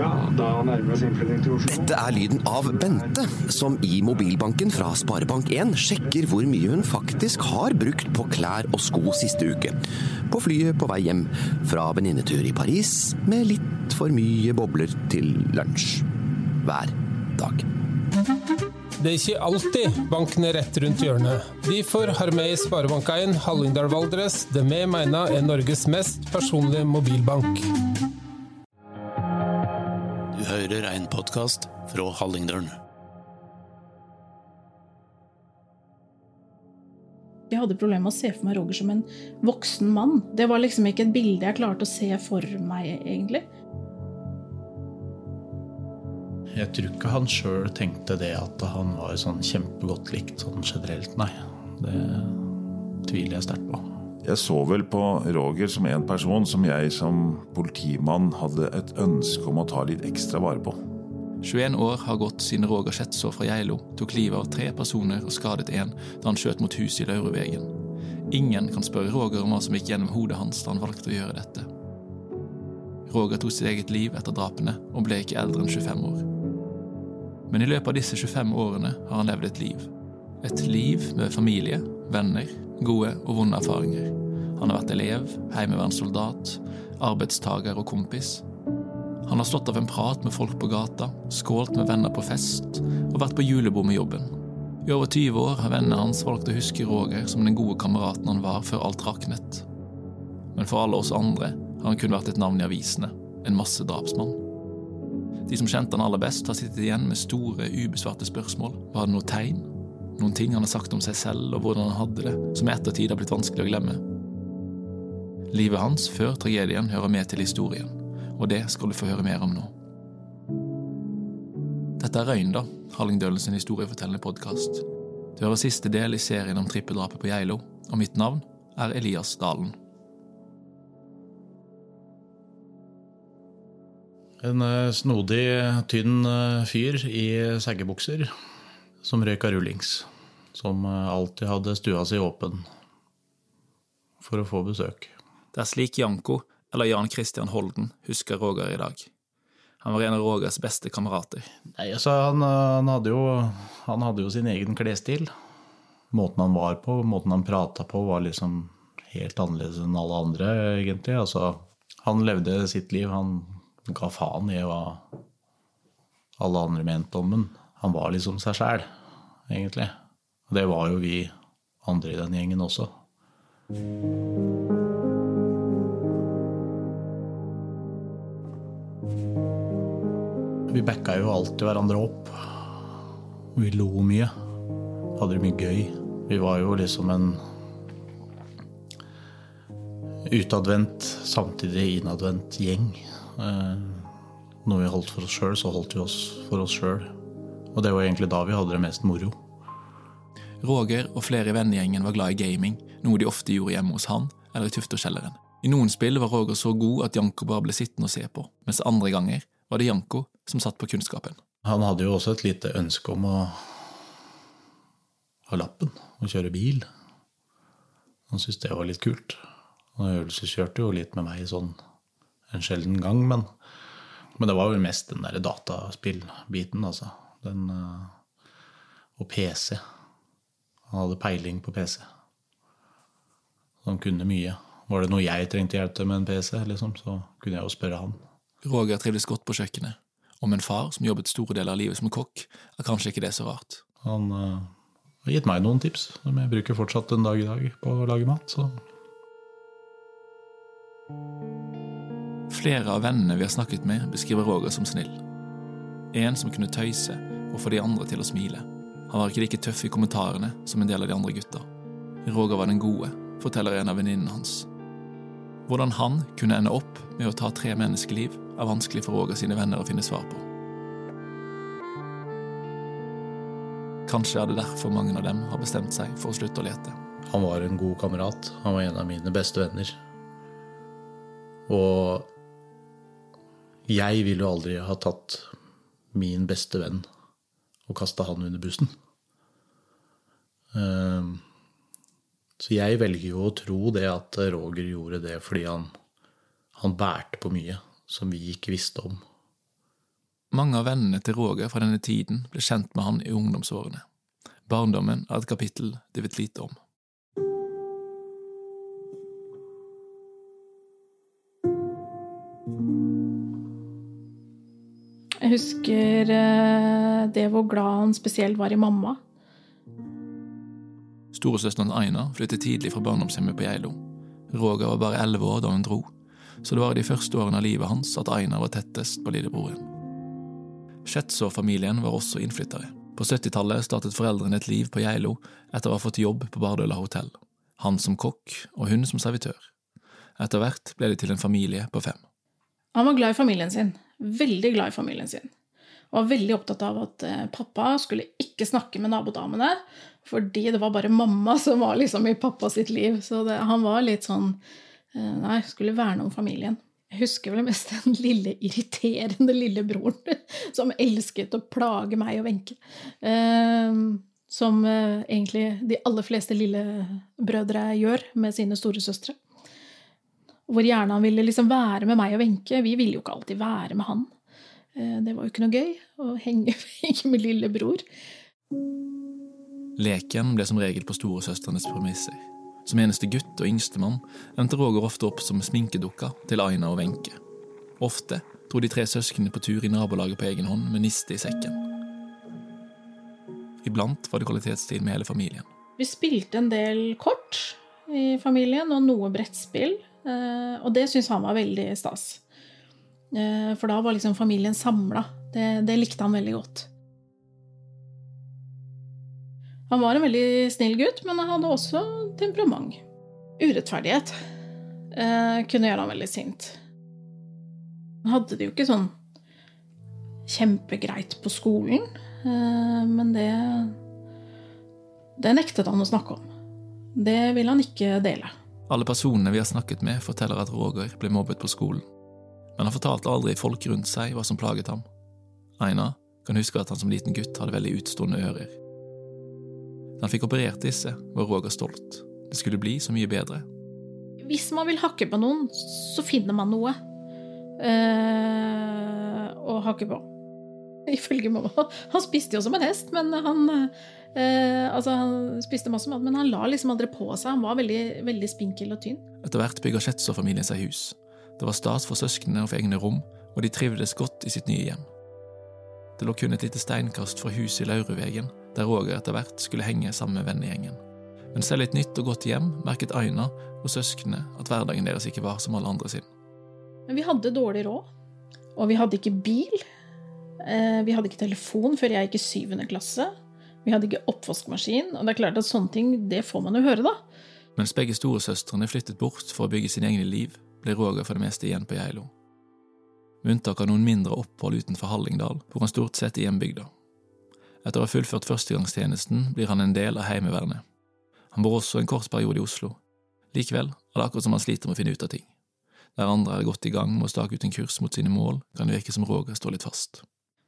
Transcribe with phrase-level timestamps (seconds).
[0.00, 1.74] Ja, da nærmer vi oss innflytting til Oslo.
[1.74, 7.44] Dette er lyden av Bente, som i mobilbanken fra Sparebank1 sjekker hvor mye hun faktisk
[7.50, 9.74] har brukt på klær og sko siste uke.
[10.32, 11.26] På flyet på vei hjem
[11.68, 16.00] fra venninnetur i Paris med litt for mye bobler til lunsj.
[16.64, 16.94] Hver
[17.42, 17.66] dag.
[19.00, 21.52] Det er ikke alltid banken er rett rundt hjørnet.
[21.68, 27.60] Derfor har vi i Sparebank1 Hallingdal Valdres det vi mener er Norges mest personlige mobilbank.
[30.70, 32.68] Hører en podkast fra Hallingdølen.
[37.50, 39.00] Jeg hadde problemer med å se for meg Roger som en
[39.42, 40.20] voksen mann.
[40.38, 43.42] Det var liksom ikke et bilde jeg klarte å se for meg, egentlig.
[46.54, 51.18] Jeg tror ikke han sjøl tenkte det at han var sånn kjempegodt likt sånn generelt,
[51.18, 51.32] nei.
[51.82, 51.98] Det
[53.10, 53.82] tviler jeg sterkt på.
[54.20, 55.00] Jeg så vel på
[55.32, 60.04] Roger som en person som jeg som politimann hadde et ønske om å ta litt
[60.04, 60.74] ekstra vare på.
[61.40, 65.32] 21 år har gått siden Roger Skjetså fra Geilo tok livet av tre personer og
[65.32, 67.64] skadet én da han skjøt mot huset i Laurevegen.
[68.36, 71.16] Ingen kan spørre Roger om hva som gikk gjennom hodet hans da han valgte å
[71.16, 71.64] gjøre dette.
[73.14, 76.20] Roger tok sitt eget liv etter drapene og ble ikke eldre enn 25 år.
[77.50, 79.86] Men i løpet av disse 25 årene har han levd et liv.
[80.46, 81.80] Et liv med familie,
[82.12, 82.46] venner,
[82.86, 84.10] gode og vonde erfaringer.
[84.60, 86.56] Han har vært elev, heimevernssoldat,
[87.04, 88.40] arbeidstager og kompis.
[89.30, 92.80] Han har stått av en prat med folk på gata, skålt med venner på fest
[92.82, 94.28] og vært på julebord med jobben.
[94.88, 98.28] I over 20 år har vennene hans valgt å huske Roger som den gode kameraten
[98.28, 99.62] han var før alt raknet.
[100.56, 103.12] Men for alle oss andre har han kun vært et navn i avisene,
[103.46, 104.32] en massedrapsmann.
[105.50, 108.76] De som kjente han aller best, har sittet igjen med store, ubesvarte spørsmål.
[108.94, 109.62] Var det noe tegn?
[110.20, 112.74] Noen ting han har sagt om seg selv og hvordan han hadde det, som i
[112.74, 113.96] ettertid har blitt vanskelig å glemme.
[115.56, 117.88] Livet hans før tragedien hører med til historien,
[118.36, 119.64] og det skal du få høre mer om nå.
[122.00, 122.62] Dette er Røynda,
[122.98, 124.82] Hallingdølen sin historiefortellende podkast.
[125.38, 127.56] Du hører siste del i serien om trippeldrapet på Geilo,
[127.88, 128.42] og mitt navn
[128.80, 129.72] er Elias Dalen.
[134.44, 135.44] En eh, snodig,
[135.92, 137.26] tynn eh, fyr i
[137.60, 138.28] seggebukser
[139.04, 140.00] som røyka rullings.
[140.60, 142.60] Som eh, alltid hadde stua si åpen
[144.20, 145.08] for å få besøk.
[145.54, 146.42] Det er slik Janko,
[146.74, 149.00] eller Jan Christian Holden, husker Roger i dag.
[149.80, 151.40] Han var en av Rogers beste kamerater.
[151.78, 153.22] Nei, altså, han, han, hadde jo,
[153.86, 155.24] han hadde jo sin egen klesstil.
[156.12, 158.66] Måten han var på, måten han prata på, var liksom
[159.14, 160.50] helt annerledes enn alle andre,
[160.82, 161.16] egentlig.
[161.22, 161.54] Altså,
[162.04, 163.08] han levde sitt liv.
[163.08, 163.40] Han
[163.96, 164.82] ga faen i hva
[166.44, 167.48] alle andre mente om ham.
[167.80, 168.84] Han var liksom seg sjæl,
[169.48, 169.88] egentlig.
[170.50, 171.18] Og det var jo vi
[171.86, 172.88] andre i den gjengen også.
[180.74, 182.30] Vi backa jo alltid hverandre opp.
[183.60, 184.26] Vi lo mye.
[185.20, 185.80] Hadde det mye gøy.
[186.30, 187.28] Vi var jo liksom en
[190.30, 192.90] utadvendt, samtidig innadvendt gjeng.
[193.38, 193.78] Eh,
[194.66, 196.18] når vi holdt for oss sjøl, så holdt vi oss
[196.48, 197.06] for oss sjøl.
[197.70, 199.30] Og det var egentlig da vi hadde det mest moro.
[200.66, 204.08] Roger og flere i vennegjengen var glad i gaming, noe de ofte gjorde hjemme hos
[204.10, 205.32] han eller i Tufterkjelleren.
[205.64, 208.44] I noen spill var Roger så god at Janko bare ble sittende og se på,
[208.68, 211.36] mens andre ganger var det Janko som satt på kunnskapen.
[211.68, 213.36] Han hadde jo også et lite ønske om å
[215.50, 216.82] ha lappen og kjøre bil.
[218.30, 219.36] Han syntes det var litt kult.
[219.98, 221.72] Han øvelseskjørte jo litt med meg sånn
[222.54, 223.44] en sjelden gang, men,
[224.38, 227.12] men det var vel mest den derre dataspillbiten, altså.
[227.44, 227.68] Den,
[229.20, 229.76] og PC.
[230.90, 232.00] Han hadde peiling på PC.
[233.86, 234.56] Han kunne mye.
[234.90, 237.72] Var det noe jeg trengte hjelp til med en PC, liksom, så kunne jeg jo
[237.72, 238.16] spørre han.
[238.66, 239.96] Roger trivdes godt på kjøkkenet,
[240.42, 242.46] Om en far som jobbet store deler av livet som kokk,
[242.78, 243.82] er kanskje ikke det så rart.
[244.04, 244.62] Han uh,
[245.26, 248.08] har gitt meg noen tips som jeg bruker fortsatt en dag i dag på å
[248.08, 248.48] lage mat.
[248.48, 248.70] så...
[252.50, 255.12] Flere av vennene vi har snakket med, beskriver Roger som snill.
[256.16, 257.14] En som kunne tøyse
[257.52, 258.64] og få de andre til å smile.
[259.10, 261.60] Han var ikke like tøff i kommentarene som en del av de andre gutta.
[262.30, 263.08] Roger var den gode,
[263.42, 264.68] forteller en av venninnene hans.
[265.66, 269.58] Hvordan han kunne ende opp med å ta tre menneskeliv, er vanskelig for Roger sine
[269.58, 270.46] venner å finne svar på.
[274.10, 276.94] Kanskje er det derfor mange av dem har bestemt seg for å slutte å lete.
[277.30, 278.52] Han var en god kamerat.
[278.62, 279.90] Han var en av mine beste venner.
[281.70, 282.26] Og
[283.90, 285.38] jeg ville jo aldri ha tatt
[286.18, 287.04] min beste venn
[287.90, 288.90] og kasta han under bussen.
[290.70, 291.34] Uh,
[292.60, 295.88] så jeg velger jo å tro det at Roger gjorde det fordi han,
[296.84, 299.16] han bærte på mye som vi ikke visste om.
[300.54, 304.02] Mange av vennene til Roger fra denne tiden ble kjent med han i ungdomsårene.
[304.70, 306.74] Barndommen er et kapittel de vet lite om.
[315.50, 319.16] Jeg husker eh, det hvor glad han spesielt var i mamma.
[321.34, 323.90] Storesøsteren Aina flyttet tidlig fra barndomshjemmet på Geilo.
[324.54, 326.04] Roger var bare elleve år da hun dro,
[326.62, 329.32] så det var i de første årene av livet hans at Aina var tettest på
[329.34, 329.80] lillebroren.
[331.02, 332.86] Schätzow-familien var også innflyttere.
[333.18, 335.32] På 70-tallet startet foreldrene et liv på Geilo
[335.74, 337.32] etter å ha fått jobb på Bardøla hotell.
[337.82, 339.58] Han som kokk og hun som servitør.
[340.38, 342.22] Etter hvert ble de til en familie på fem.
[342.94, 343.90] Han var glad i familien sin.
[344.20, 345.48] Veldig glad i familien sin.
[346.10, 349.70] Og var veldig opptatt av at eh, pappa skulle ikke snakke med nabodamene,
[350.26, 353.20] fordi det var bare mamma som var liksom i pappa sitt liv.
[353.24, 354.52] Så det, han var litt sånn
[355.14, 356.76] eh, Nei, skulle verne om familien.
[357.10, 360.42] Jeg husker vel mest den lille irriterende lillebroren
[360.76, 362.76] som elsket å plage meg og Wenche.
[363.22, 364.02] Eh,
[364.50, 369.36] som egentlig de aller fleste lillebrødre gjør med sine storesøstre.
[370.70, 372.82] Hvor gjerne han ville liksom være med meg og Wenche.
[372.84, 374.26] Vi ville jo ikke alltid være med han.
[374.94, 375.90] Det var jo ikke noe gøy
[376.22, 378.04] å henge, henge med lillebror.
[380.00, 382.36] Leken ble som regel på storesøstrenes premisser.
[382.88, 384.18] Som eneste gutt og yngstemann
[384.58, 387.34] endte Roger ofte opp som sminkedukka til Aina og Wenche.
[388.00, 388.40] Ofte
[388.70, 391.74] dro de tre søsknene på tur i nabolaget på egen hånd med niste i sekken.
[393.88, 395.66] Iblant var det kvalitetstid med hele familien.
[396.00, 397.58] Vi spilte en del kort
[398.08, 399.98] i familien, og noe brettspill.
[400.24, 402.24] Og det syntes han var veldig stas.
[403.30, 405.22] For da var liksom familien samla.
[405.54, 406.82] Det, det likte han veldig godt.
[409.90, 412.00] Han var en veldig snill gutt, men han hadde også
[412.38, 412.94] temperament.
[413.60, 414.30] Urettferdighet
[415.18, 416.68] eh, kunne gjøre han veldig sint.
[418.22, 419.08] Han hadde det jo ikke sånn
[420.50, 422.06] kjempegreit på skolen,
[422.44, 423.50] eh, men det
[425.40, 426.48] Det nektet han å snakke om.
[427.16, 428.50] Det ville han ikke dele.
[428.90, 432.02] Alle personene vi har snakket med, forteller at Roger ble mobbet på skolen.
[432.76, 435.04] Men han fortalte aldri folk rundt seg hva som plaget ham.
[435.78, 436.08] Aina
[436.46, 438.72] kan huske at han som liten gutt hadde veldig utstående ører.
[440.18, 442.18] Da han fikk operert disse, var Roger stolt.
[442.50, 443.62] Det skulle bli så mye bedre.
[444.50, 445.68] Hvis man vil hakke på noen,
[446.16, 446.90] så finner man noe
[447.86, 450.18] eh, å hakke på.
[451.16, 451.86] Ifølge mamma.
[452.12, 456.36] Han spiste jo som en hest, men han eh, Altså, han spiste masse mat, men
[456.38, 457.56] han la liksom aldri på seg.
[457.56, 459.18] Han var veldig, veldig spinkel og tynn.
[459.42, 461.08] Etter hvert bygger Schätzow-familien seg hus.
[461.58, 463.18] Det var stas for søsknene å få egne rom,
[463.56, 465.02] og de trivdes godt i sitt nye hjem.
[466.20, 469.84] Det lå kun et lite steinkast fra huset i Lauruvegen, der Roger etter hvert skulle
[469.86, 470.94] henge sammen med vennegjengen.
[471.54, 473.48] Men selv i et nytt og godt hjem merket Aina
[473.80, 476.26] og søsknene at hverdagen deres ikke var som alle andre sin.
[477.08, 478.12] Men vi hadde dårlig råd,
[478.76, 479.80] og vi hadde ikke bil.
[480.66, 483.28] Eh, vi hadde ikke telefon før jeg gikk i syvende klasse.
[483.84, 486.84] Vi hadde ikke oppvaskmaskin, og det er klart at sånne ting, det får man jo
[486.84, 487.14] høre, da.
[487.78, 491.44] Mens begge storesøstrene flyttet bort for å bygge sine egne liv, ble Roger for det
[491.46, 492.26] meste igjen på Geilo.
[493.40, 496.84] Med unntak av noen mindre opphold utenfor Hallingdal, hvor han stort sett er hjembygda.
[497.86, 500.84] Etter å ha fullført førstegangstjenesten blir han en del av Heimevernet.
[501.56, 502.92] Han bor også en kort periode i Oslo.
[503.56, 505.46] Likevel er det akkurat som han sliter med å finne ut av ting.
[506.18, 508.60] Der andre er godt i gang med å stake ut en kurs mot sine mål,
[508.76, 510.20] kan det virke som Roger står litt fast.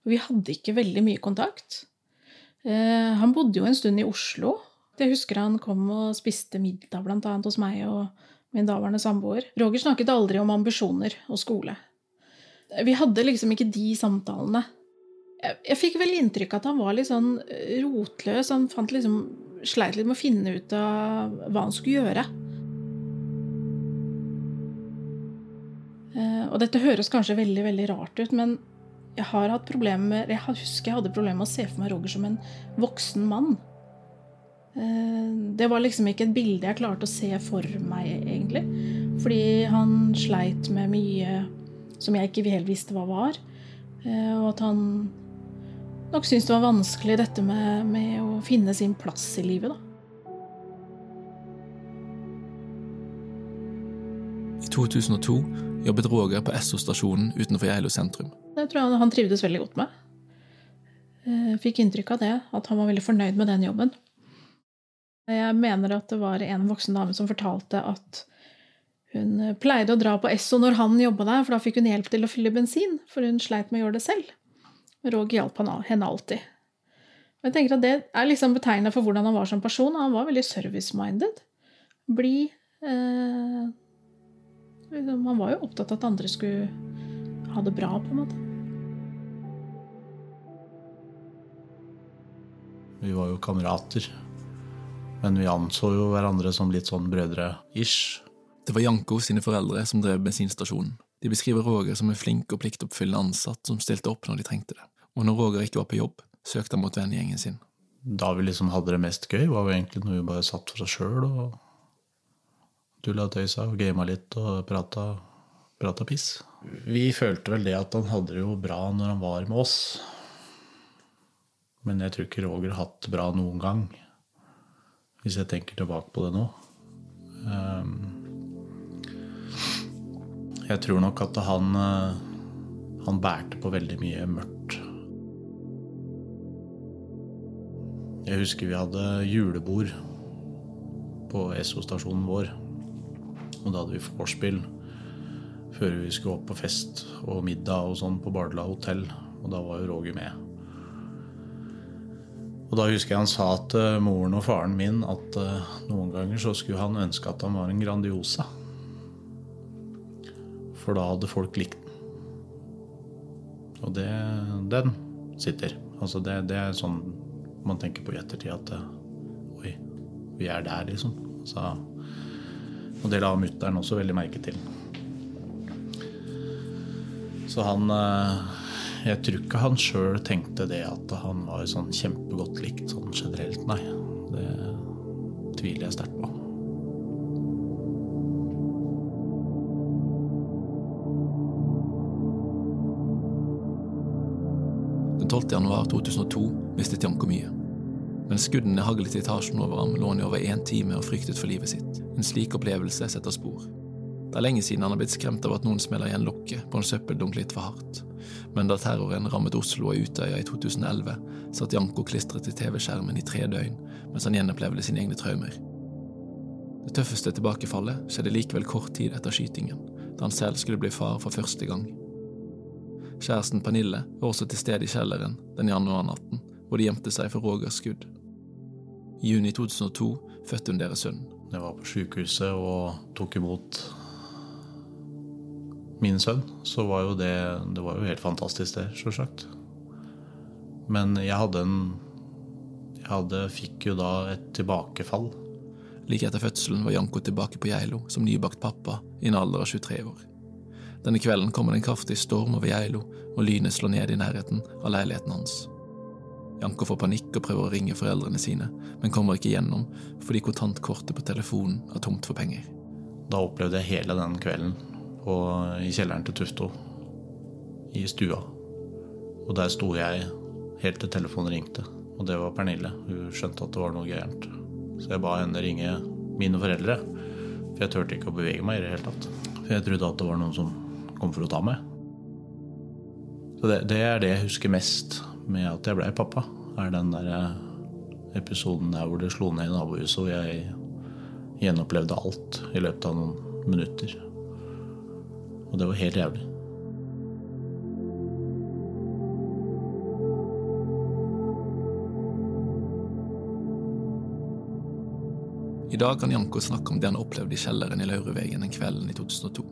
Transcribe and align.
Vi 0.08 0.18
hadde 0.18 0.54
ikke 0.54 0.74
veldig 0.76 1.02
mye 1.06 1.22
kontakt. 1.22 1.84
Eh, 2.66 3.12
han 3.18 3.34
bodde 3.34 3.60
jo 3.60 3.68
en 3.68 3.76
stund 3.76 4.00
i 4.02 4.06
Oslo. 4.06 4.56
Jeg 4.98 5.14
husker 5.14 5.40
han 5.40 5.56
kom 5.62 5.86
og 5.90 6.16
spiste 6.18 6.60
middag 6.62 7.02
blant 7.06 7.26
annet 7.26 7.46
hos 7.48 7.58
meg 7.58 7.80
og 7.88 8.10
min 8.54 8.68
daværende 8.68 9.00
samboer. 9.02 9.48
Roger 9.58 9.82
snakket 9.82 10.12
aldri 10.12 10.40
om 10.42 10.52
ambisjoner 10.52 11.16
og 11.32 11.40
skole. 11.40 11.74
Vi 12.84 12.94
hadde 12.96 13.24
liksom 13.26 13.52
ikke 13.54 13.70
de 13.72 13.92
samtalene. 13.98 14.62
Jeg, 15.42 15.58
jeg 15.70 15.80
fikk 15.80 15.98
vel 16.00 16.14
inntrykk 16.18 16.54
av 16.54 16.60
at 16.60 16.68
han 16.70 16.80
var 16.80 16.96
litt 16.96 17.10
sånn 17.10 17.32
rotløs. 17.82 18.52
Han 18.54 18.68
fant 18.72 18.94
liksom, 18.94 19.16
sleit 19.66 19.98
litt 19.98 20.08
med 20.08 20.16
å 20.16 20.22
finne 20.22 20.56
ut 20.58 20.76
av 20.76 21.34
hva 21.48 21.66
han 21.66 21.74
skulle 21.74 22.02
gjøre. 22.02 22.26
Eh, 26.12 26.44
og 26.50 26.60
dette 26.62 26.82
høres 26.82 27.10
kanskje 27.12 27.38
veldig 27.38 27.66
veldig 27.70 27.88
rart 27.94 28.22
ut, 28.22 28.36
men 28.36 28.58
jeg 29.12 29.28
har 29.28 29.50
hatt 29.52 29.68
problemer 29.68 30.30
Jeg 30.30 30.40
husker 30.46 30.90
jeg 30.90 30.96
hadde 30.96 31.12
problemer 31.12 31.42
med 31.42 31.48
å 31.48 31.52
se 31.52 31.66
for 31.68 31.82
meg 31.82 31.92
Roger 31.92 32.14
som 32.14 32.24
en 32.28 32.38
voksen 32.80 33.26
mann. 33.28 33.54
Det 34.72 35.68
var 35.68 35.82
liksom 35.84 36.08
ikke 36.08 36.24
et 36.30 36.36
bilde 36.36 36.68
jeg 36.68 36.78
klarte 36.78 37.04
å 37.04 37.10
se 37.10 37.28
for 37.44 37.66
meg, 37.84 38.08
egentlig. 38.24 38.62
Fordi 39.20 39.42
han 39.68 40.14
sleit 40.16 40.70
med 40.72 40.92
mye 40.94 41.42
som 42.02 42.16
jeg 42.16 42.30
ikke 42.30 42.46
helt 42.48 42.70
visste 42.70 42.96
hva 42.96 43.04
var. 43.08 43.36
Og 44.06 44.46
at 44.48 44.62
han 44.64 44.80
nok 46.12 46.28
syntes 46.28 46.48
det 46.48 46.56
var 46.56 46.64
vanskelig 46.70 47.18
dette 47.20 47.44
med, 47.44 47.86
med 47.92 48.20
å 48.24 48.40
finne 48.44 48.74
sin 48.76 48.96
plass 48.96 49.26
i 49.40 49.46
livet, 49.46 49.72
da. 49.72 49.88
I 54.62 54.70
2002 54.72 55.36
jobbet 55.84 56.06
Roger 56.08 56.40
på 56.40 56.54
Esso-stasjonen 56.56 57.32
utenfor 57.36 57.68
Geilo 57.68 57.90
sentrum. 57.92 58.30
Det 58.62 58.70
tror 58.70 58.84
jeg 58.84 59.02
han 59.02 59.10
trivdes 59.10 59.42
veldig 59.42 59.60
godt 59.64 59.78
med. 59.80 59.98
Fikk 61.62 61.80
inntrykk 61.82 62.12
av 62.14 62.20
det, 62.22 62.32
at 62.54 62.68
han 62.70 62.78
var 62.78 62.88
veldig 62.90 63.02
fornøyd 63.02 63.38
med 63.38 63.48
den 63.50 63.64
jobben. 63.66 63.90
Jeg 65.30 65.54
mener 65.58 65.96
at 65.96 66.10
det 66.10 66.18
var 66.18 66.42
en 66.42 66.68
voksen 66.70 66.94
dame 66.98 67.14
som 67.14 67.28
fortalte 67.30 67.82
at 67.92 68.22
hun 69.12 69.56
pleide 69.60 69.92
å 69.94 70.00
dra 70.00 70.14
på 70.18 70.30
Esso 70.32 70.58
når 70.58 70.78
han 70.78 70.96
jobba 71.00 71.26
der, 71.28 71.42
for 71.44 71.54
da 71.54 71.60
fikk 71.62 71.78
hun 71.80 71.90
hjelp 71.90 72.08
til 72.10 72.24
å 72.24 72.30
fylle 72.30 72.52
bensin, 72.54 72.96
for 73.10 73.26
hun 73.26 73.38
sleit 73.42 73.70
med 73.70 73.82
å 73.82 73.84
gjøre 73.84 73.98
det 73.98 74.04
selv. 74.06 74.30
Roger 75.12 75.40
hjalp 75.40 75.58
henne 75.58 76.06
alltid. 76.06 76.46
Og 77.42 77.48
jeg 77.50 77.54
tenker 77.56 77.74
at 77.76 77.82
Det 77.82 77.94
er 78.14 78.28
liksom 78.30 78.54
betegnet 78.54 78.94
for 78.94 79.02
hvordan 79.02 79.26
han 79.26 79.34
var 79.34 79.48
som 79.50 79.60
person. 79.60 79.98
Han 79.98 80.14
var 80.14 80.28
veldig 80.28 80.44
service-minded. 80.46 81.42
Blid. 82.06 82.54
Eh, 82.86 83.66
liksom, 84.94 85.26
han 85.26 85.42
var 85.42 85.56
jo 85.56 85.64
opptatt 85.66 85.90
av 85.90 85.98
at 85.98 86.08
andre 86.12 86.30
skulle 86.30 86.70
ha 87.52 87.66
det 87.66 87.74
bra, 87.74 87.98
på 87.98 88.14
en 88.14 88.22
måte. 88.22 88.51
Vi 93.02 93.12
var 93.12 93.32
jo 93.32 93.38
kamerater. 93.42 94.06
Men 95.22 95.38
vi 95.38 95.46
anså 95.50 95.90
jo 95.94 96.10
hverandre 96.12 96.52
som 96.54 96.70
litt 96.70 96.86
sånn 96.86 97.08
brødre-ish. 97.10 98.22
Det 98.62 98.74
var 98.76 98.84
Janko 98.84 99.18
sine 99.18 99.42
foreldre 99.42 99.82
som 99.90 100.02
drev 100.02 100.22
bensinstasjonen. 100.22 100.94
De 101.22 101.30
beskriver 101.30 101.66
Roger 101.66 101.98
som 101.98 102.10
en 102.10 102.18
flink 102.18 102.54
og 102.54 102.60
pliktoppfyllende 102.62 103.28
ansatt 103.30 103.66
som 103.66 103.80
stilte 103.82 104.10
opp 104.10 104.26
når 104.30 104.38
de 104.38 104.46
trengte 104.46 104.78
det. 104.78 104.86
Og 105.18 105.26
når 105.26 105.38
Roger 105.38 105.66
ikke 105.66 105.82
var 105.82 105.90
på 105.90 105.98
jobb, 105.98 106.22
søkte 106.46 106.78
han 106.78 106.82
mot 106.82 106.98
vennegjengen 106.98 107.42
sin. 107.42 107.58
Da 108.02 108.32
vi 108.34 108.46
liksom 108.46 108.70
hadde 108.74 108.94
det 108.94 109.02
mest 109.02 109.28
gøy, 109.30 109.48
var 109.50 109.66
jo 109.66 109.74
egentlig 109.74 110.02
når 110.04 110.16
vi 110.16 110.24
bare 110.30 110.46
satt 110.46 110.70
for 110.70 110.86
oss 110.86 110.96
sjøl 110.96 111.26
og 111.26 111.58
tulla 113.02 113.26
og 113.26 113.34
tøysa 113.34 113.66
og 113.66 113.78
gama 113.82 114.06
litt 114.06 114.38
og 114.38 114.64
prata, 114.66 115.10
prata 115.82 116.06
piss. 116.06 116.36
Vi 116.86 117.08
følte 117.14 117.54
vel 117.56 117.66
det 117.66 117.78
at 117.78 117.94
han 117.98 118.10
hadde 118.10 118.34
det 118.34 118.42
jo 118.42 118.54
bra 118.58 118.84
når 118.94 119.14
han 119.16 119.22
var 119.22 119.46
med 119.50 119.62
oss. 119.66 119.76
Men 121.86 122.02
jeg 122.04 122.14
tror 122.14 122.28
ikke 122.28 122.44
Roger 122.46 122.74
har 122.74 122.84
hatt 122.84 122.98
det 123.04 123.12
bra 123.14 123.28
noen 123.34 123.58
gang, 123.62 123.86
hvis 125.22 125.38
jeg 125.40 125.50
tenker 125.50 125.78
tilbake 125.78 126.12
på 126.14 126.26
det 126.26 126.34
nå. 126.36 126.44
Um, 127.42 127.96
jeg 130.68 130.78
tror 130.86 131.02
nok 131.02 131.20
at 131.24 131.40
han, 131.42 131.74
eh, 131.76 132.20
han 133.06 133.18
bærte 133.20 133.58
på 133.60 133.72
veldig 133.74 133.98
mye 134.00 134.26
mørkt. 134.30 134.78
Jeg 138.28 138.38
husker 138.38 138.70
vi 138.70 138.78
hadde 138.78 139.02
julebord 139.26 139.90
på 141.32 141.48
Esso-stasjonen 141.58 142.22
vår. 142.28 142.52
Og 143.64 143.72
da 143.72 143.82
hadde 143.82 143.96
vi 143.96 144.14
vorspiel 144.18 144.62
før 145.72 145.98
vi 146.04 146.12
skulle 146.14 146.38
opp 146.38 146.46
på 146.52 146.58
fest 146.62 147.04
og 147.24 147.42
middag 147.46 147.90
og 147.90 147.98
sånn 147.98 148.20
på 148.22 148.32
Bardla 148.32 148.68
hotell. 148.68 149.04
Og 149.42 149.50
da 149.52 149.60
var 149.66 149.82
jo 149.82 149.90
Roger 149.90 150.16
med. 150.16 150.41
Og 152.72 152.78
da 152.80 152.86
husker 152.88 153.12
jeg 153.12 153.20
han 153.20 153.28
sa 153.28 153.50
til 153.68 153.98
moren 154.00 154.32
og 154.38 154.46
faren 154.46 154.72
min 154.78 155.02
at 155.04 155.36
uh, 155.36 155.72
noen 155.90 156.08
ganger 156.14 156.40
så 156.40 156.54
skulle 156.56 156.80
han 156.80 156.96
ønske 157.02 157.28
at 157.28 157.42
han 157.44 157.58
var 157.58 157.68
en 157.68 157.82
Grandiosa. 157.82 158.46
For 160.80 160.96
da 160.96 161.04
hadde 161.10 161.28
folk 161.28 161.58
likt 161.60 161.76
den. 161.76 161.90
Og 163.82 163.92
det, 163.92 164.08
den 164.72 164.94
sitter. 165.36 165.76
Altså 166.00 166.22
det, 166.24 166.38
det, 166.48 166.56
er 166.56 166.72
sånn 166.78 166.96
man 167.66 167.76
tenker 167.82 168.06
på 168.06 168.14
i 168.14 168.18
ettertid 168.22 168.54
at 168.54 168.72
Oi, 169.60 169.74
vi 170.40 170.48
er 170.50 170.64
der, 170.64 170.88
liksom. 170.88 171.12
Så, 171.46 171.60
og 173.02 173.06
det 173.12 173.20
la 173.20 173.34
mutter'n 173.36 173.78
også 173.78 174.00
veldig 174.00 174.16
merke 174.16 174.40
til. 174.42 174.56
Så 177.52 177.66
han 177.66 177.90
Jeg 179.02 179.18
tror 179.26 179.40
ikke 179.40 179.58
han 179.58 179.76
sjøl 179.80 180.20
tenkte 180.22 180.68
det 180.70 180.84
at 180.86 181.12
han 181.24 181.42
var 181.48 181.64
sånn 181.66 181.90
kjempegodt 181.90 182.60
likt 182.62 182.92
sånn 182.92 183.10
generelt, 183.10 183.64
nei. 183.66 183.80
Det 184.30 184.44
tviler 185.58 185.88
jeg 185.88 185.96
sterkt 185.96 186.14
på. 186.22 186.30
Den 195.18 195.26
12. 195.26 195.50
januar 195.56 195.90
2002 195.90 196.46
mistet 196.78 197.02
Janko 197.02 197.26
mye. 197.26 197.50
Mens 198.30 198.46
skuddene 198.46 198.86
haglet 198.86 199.18
i 199.18 199.20
etasjen 199.20 199.58
over 199.60 199.82
ham, 199.82 199.98
lå 199.98 200.14
han 200.14 200.22
i 200.22 200.28
over 200.30 200.46
én 200.46 200.62
time 200.64 200.94
og 200.96 201.08
fryktet 201.10 201.36
for 201.36 201.50
livet 201.50 201.74
sitt. 201.74 202.04
En 202.14 202.26
slik 202.26 202.54
opplevelse 202.54 203.10
setter 203.10 203.34
spor. 203.34 203.66
Det 204.32 204.38
er 204.40 204.46
lenge 204.46 204.62
siden 204.64 204.86
han 204.86 204.94
har 204.94 204.96
blitt 204.96 205.12
skremt 205.12 205.44
av 205.44 205.58
at 205.58 205.66
noen 205.66 205.80
smeller 205.82 206.08
igjen 206.08 206.24
lokket 206.24 206.64
på 206.72 206.80
en 206.80 206.86
søppeldunk 206.88 207.36
litt 207.36 207.52
for 207.52 207.68
hardt. 207.68 207.98
Men 208.56 208.70
da 208.70 208.78
terroren 208.80 209.28
rammet 209.28 209.56
Oslo 209.58 209.90
og 209.92 210.06
Utøya 210.06 210.38
i 210.40 210.46
2011, 210.48 211.18
satt 211.52 211.76
Janko 211.76 212.04
klistret 212.08 212.46
til 212.48 212.56
TV-skjermen 212.56 213.18
i 213.20 213.24
tre 213.28 213.44
døgn 213.44 213.76
mens 214.12 214.24
han 214.24 214.38
gjenopplevde 214.38 214.84
sine 214.86 215.02
egne 215.04 215.18
traumer. 215.20 215.52
Det 216.86 216.94
tøffeste 216.96 217.34
tilbakefallet 217.36 218.08
skjedde 218.08 218.32
likevel 218.32 218.64
kort 218.68 218.94
tid 218.96 219.12
etter 219.16 219.36
skytingen, 219.36 219.84
da 220.16 220.24
han 220.24 220.34
selv 220.34 220.56
skulle 220.60 220.80
bli 220.80 220.90
far 220.92 221.20
for 221.20 221.34
første 221.34 221.68
gang. 221.68 221.84
Kjæresten 223.20 223.60
Pernille 223.60 224.00
var 224.18 224.32
også 224.32 224.48
til 224.48 224.64
stede 224.64 224.88
i 224.88 224.90
kjelleren 224.90 225.36
den 225.58 225.70
januarnatten, 225.70 226.40
hvor 226.68 226.80
de 226.80 226.88
gjemte 226.88 227.12
seg 227.12 227.28
for 227.32 227.44
Rogers 227.44 227.82
skudd. 227.84 228.08
I 229.22 229.36
juni 229.36 229.52
2002 229.52 230.08
fødte 230.48 230.72
hun 230.72 230.80
deres 230.80 231.04
sønn. 231.04 231.20
Jeg 231.52 231.60
var 231.60 231.76
på 231.76 231.84
sykehuset 231.86 232.56
og 232.56 233.12
tok 233.14 233.36
imot 233.38 233.84
min 236.02 236.18
sønn, 236.20 236.42
så 236.66 236.84
var 236.86 237.06
jo 237.06 237.14
det 237.18 237.34
Det 237.74 237.82
var 237.82 237.98
jo 237.98 238.06
helt 238.06 238.20
fantastisk, 238.20 238.74
det, 238.76 238.88
sjølsagt. 238.98 239.46
Men 240.90 241.16
jeg 241.16 241.38
hadde 241.38 241.62
en 241.62 241.76
Jeg 242.98 243.08
hadde, 243.10 243.46
fikk 243.50 243.86
jo 243.86 243.94
da 243.98 244.10
et 244.32 244.52
tilbakefall. 244.54 245.32
Like 246.08 246.26
etter 246.26 246.42
fødselen 246.42 246.84
var 246.86 246.94
Janko 246.94 247.20
tilbake 247.20 247.58
på 247.58 247.68
Geilo 247.70 248.02
som 248.08 248.24
nybakt 248.24 248.60
pappa 248.60 249.00
i 249.20 249.28
en 249.28 249.38
alder 249.38 249.64
av 249.64 249.66
23 249.66 249.98
år. 250.06 250.20
Denne 251.02 251.18
kvelden 251.18 251.50
kommer 251.50 251.72
det 251.72 251.80
en 251.80 251.88
kraftig 251.88 252.16
storm 252.18 252.54
over 252.54 252.70
Geilo, 252.70 253.02
og 253.34 253.42
lynet 253.42 253.74
slår 253.74 253.90
ned 253.94 254.10
i 254.10 254.18
nærheten 254.20 254.62
av 254.84 254.94
leiligheten 254.94 255.34
hans. 255.34 255.66
Janko 256.62 256.86
får 256.86 257.00
panikk 257.02 257.34
og 257.34 257.42
prøver 257.42 257.66
å 257.66 257.72
ringe 257.74 257.98
foreldrene 257.98 258.38
sine, 258.38 258.68
men 259.02 259.10
kommer 259.10 259.38
ikke 259.38 259.50
gjennom 259.56 259.88
fordi 260.22 260.44
kontantkortet 260.46 261.16
på 261.16 261.26
telefonen 261.26 261.80
er 261.90 262.02
tomt 262.06 262.28
for 262.28 262.38
penger. 262.38 262.62
Da 263.34 263.42
opplevde 263.42 263.82
jeg 263.82 263.96
hele 263.96 264.14
den 264.18 264.38
kvelden 264.38 264.76
på, 265.22 265.34
i 265.82 265.90
kjelleren 265.94 266.24
til 266.26 266.36
Tufto, 266.40 266.68
i 267.94 268.04
stua. 268.10 268.38
Og 269.46 269.54
der 269.58 269.70
sto 269.72 269.90
jeg 269.96 270.26
helt 270.82 271.00
til 271.02 271.12
telefonen 271.12 271.52
ringte, 271.54 271.84
og 272.18 272.26
det 272.28 272.38
var 272.40 272.54
Pernille. 272.56 272.90
Hun 273.06 273.30
skjønte 273.34 273.66
at 273.66 273.74
det 273.74 273.82
var 273.82 273.94
noe 273.94 274.08
gærent. 274.08 274.48
Så 275.02 275.14
jeg 275.14 275.22
ba 275.22 275.38
henne 275.40 275.62
ringe 275.62 275.94
mine 276.38 276.60
foreldre, 276.62 276.98
for 277.72 277.84
jeg 277.84 277.92
turte 277.94 278.16
ikke 278.16 278.30
å 278.30 278.36
bevege 278.36 278.66
meg 278.66 278.80
i 278.80 278.84
det 278.84 278.92
hele 278.94 279.06
tatt. 279.08 279.28
For 279.62 279.74
jeg 279.74 279.86
trodde 279.86 280.10
at 280.10 280.20
det 280.20 280.28
var 280.28 280.40
noen 280.40 280.56
som 280.56 280.72
kom 281.18 281.34
for 281.34 281.46
å 281.46 281.50
ta 281.50 281.62
meg. 281.64 281.82
Så 283.60 283.70
det, 283.70 283.82
det 283.90 284.00
er 284.02 284.22
det 284.22 284.32
jeg 284.32 284.46
husker 284.48 284.74
mest 284.74 285.20
med 285.50 285.68
at 285.70 285.86
jeg 285.86 285.98
blei 285.98 286.10
pappa. 286.16 286.44
Er 286.80 286.90
den 286.94 287.12
der 287.14 287.28
episoden 288.38 288.94
der 288.94 289.06
hvor 289.06 289.20
det 289.20 289.30
slo 289.34 289.52
ned 289.54 289.70
i 289.70 289.74
nabohuset, 289.74 290.24
og 290.24 290.30
jeg 290.32 290.64
gjenopplevde 291.62 292.18
alt 292.18 292.62
i 292.74 292.82
løpet 292.82 293.06
av 293.06 293.18
noen 293.18 293.68
minutter. 293.68 294.31
Og 295.72 295.78
det 295.78 295.86
var 295.88 296.00
helt 296.00 296.16
jævlig. 296.16 296.48
I 305.92 305.96
dag 305.96 306.20
kan 306.20 306.30
Janko 306.30 306.60
snakke 306.60 306.92
om 306.92 307.00
det 307.00 307.08
han 307.10 307.16
opplevde 307.20 307.52
i 307.52 307.60
kjelleren 307.60 308.00
i 308.00 308.06
Laurevegen 308.08 308.64
den 308.64 308.72
kvelden 308.72 309.10
i 309.12 309.16
2002. 309.16 309.64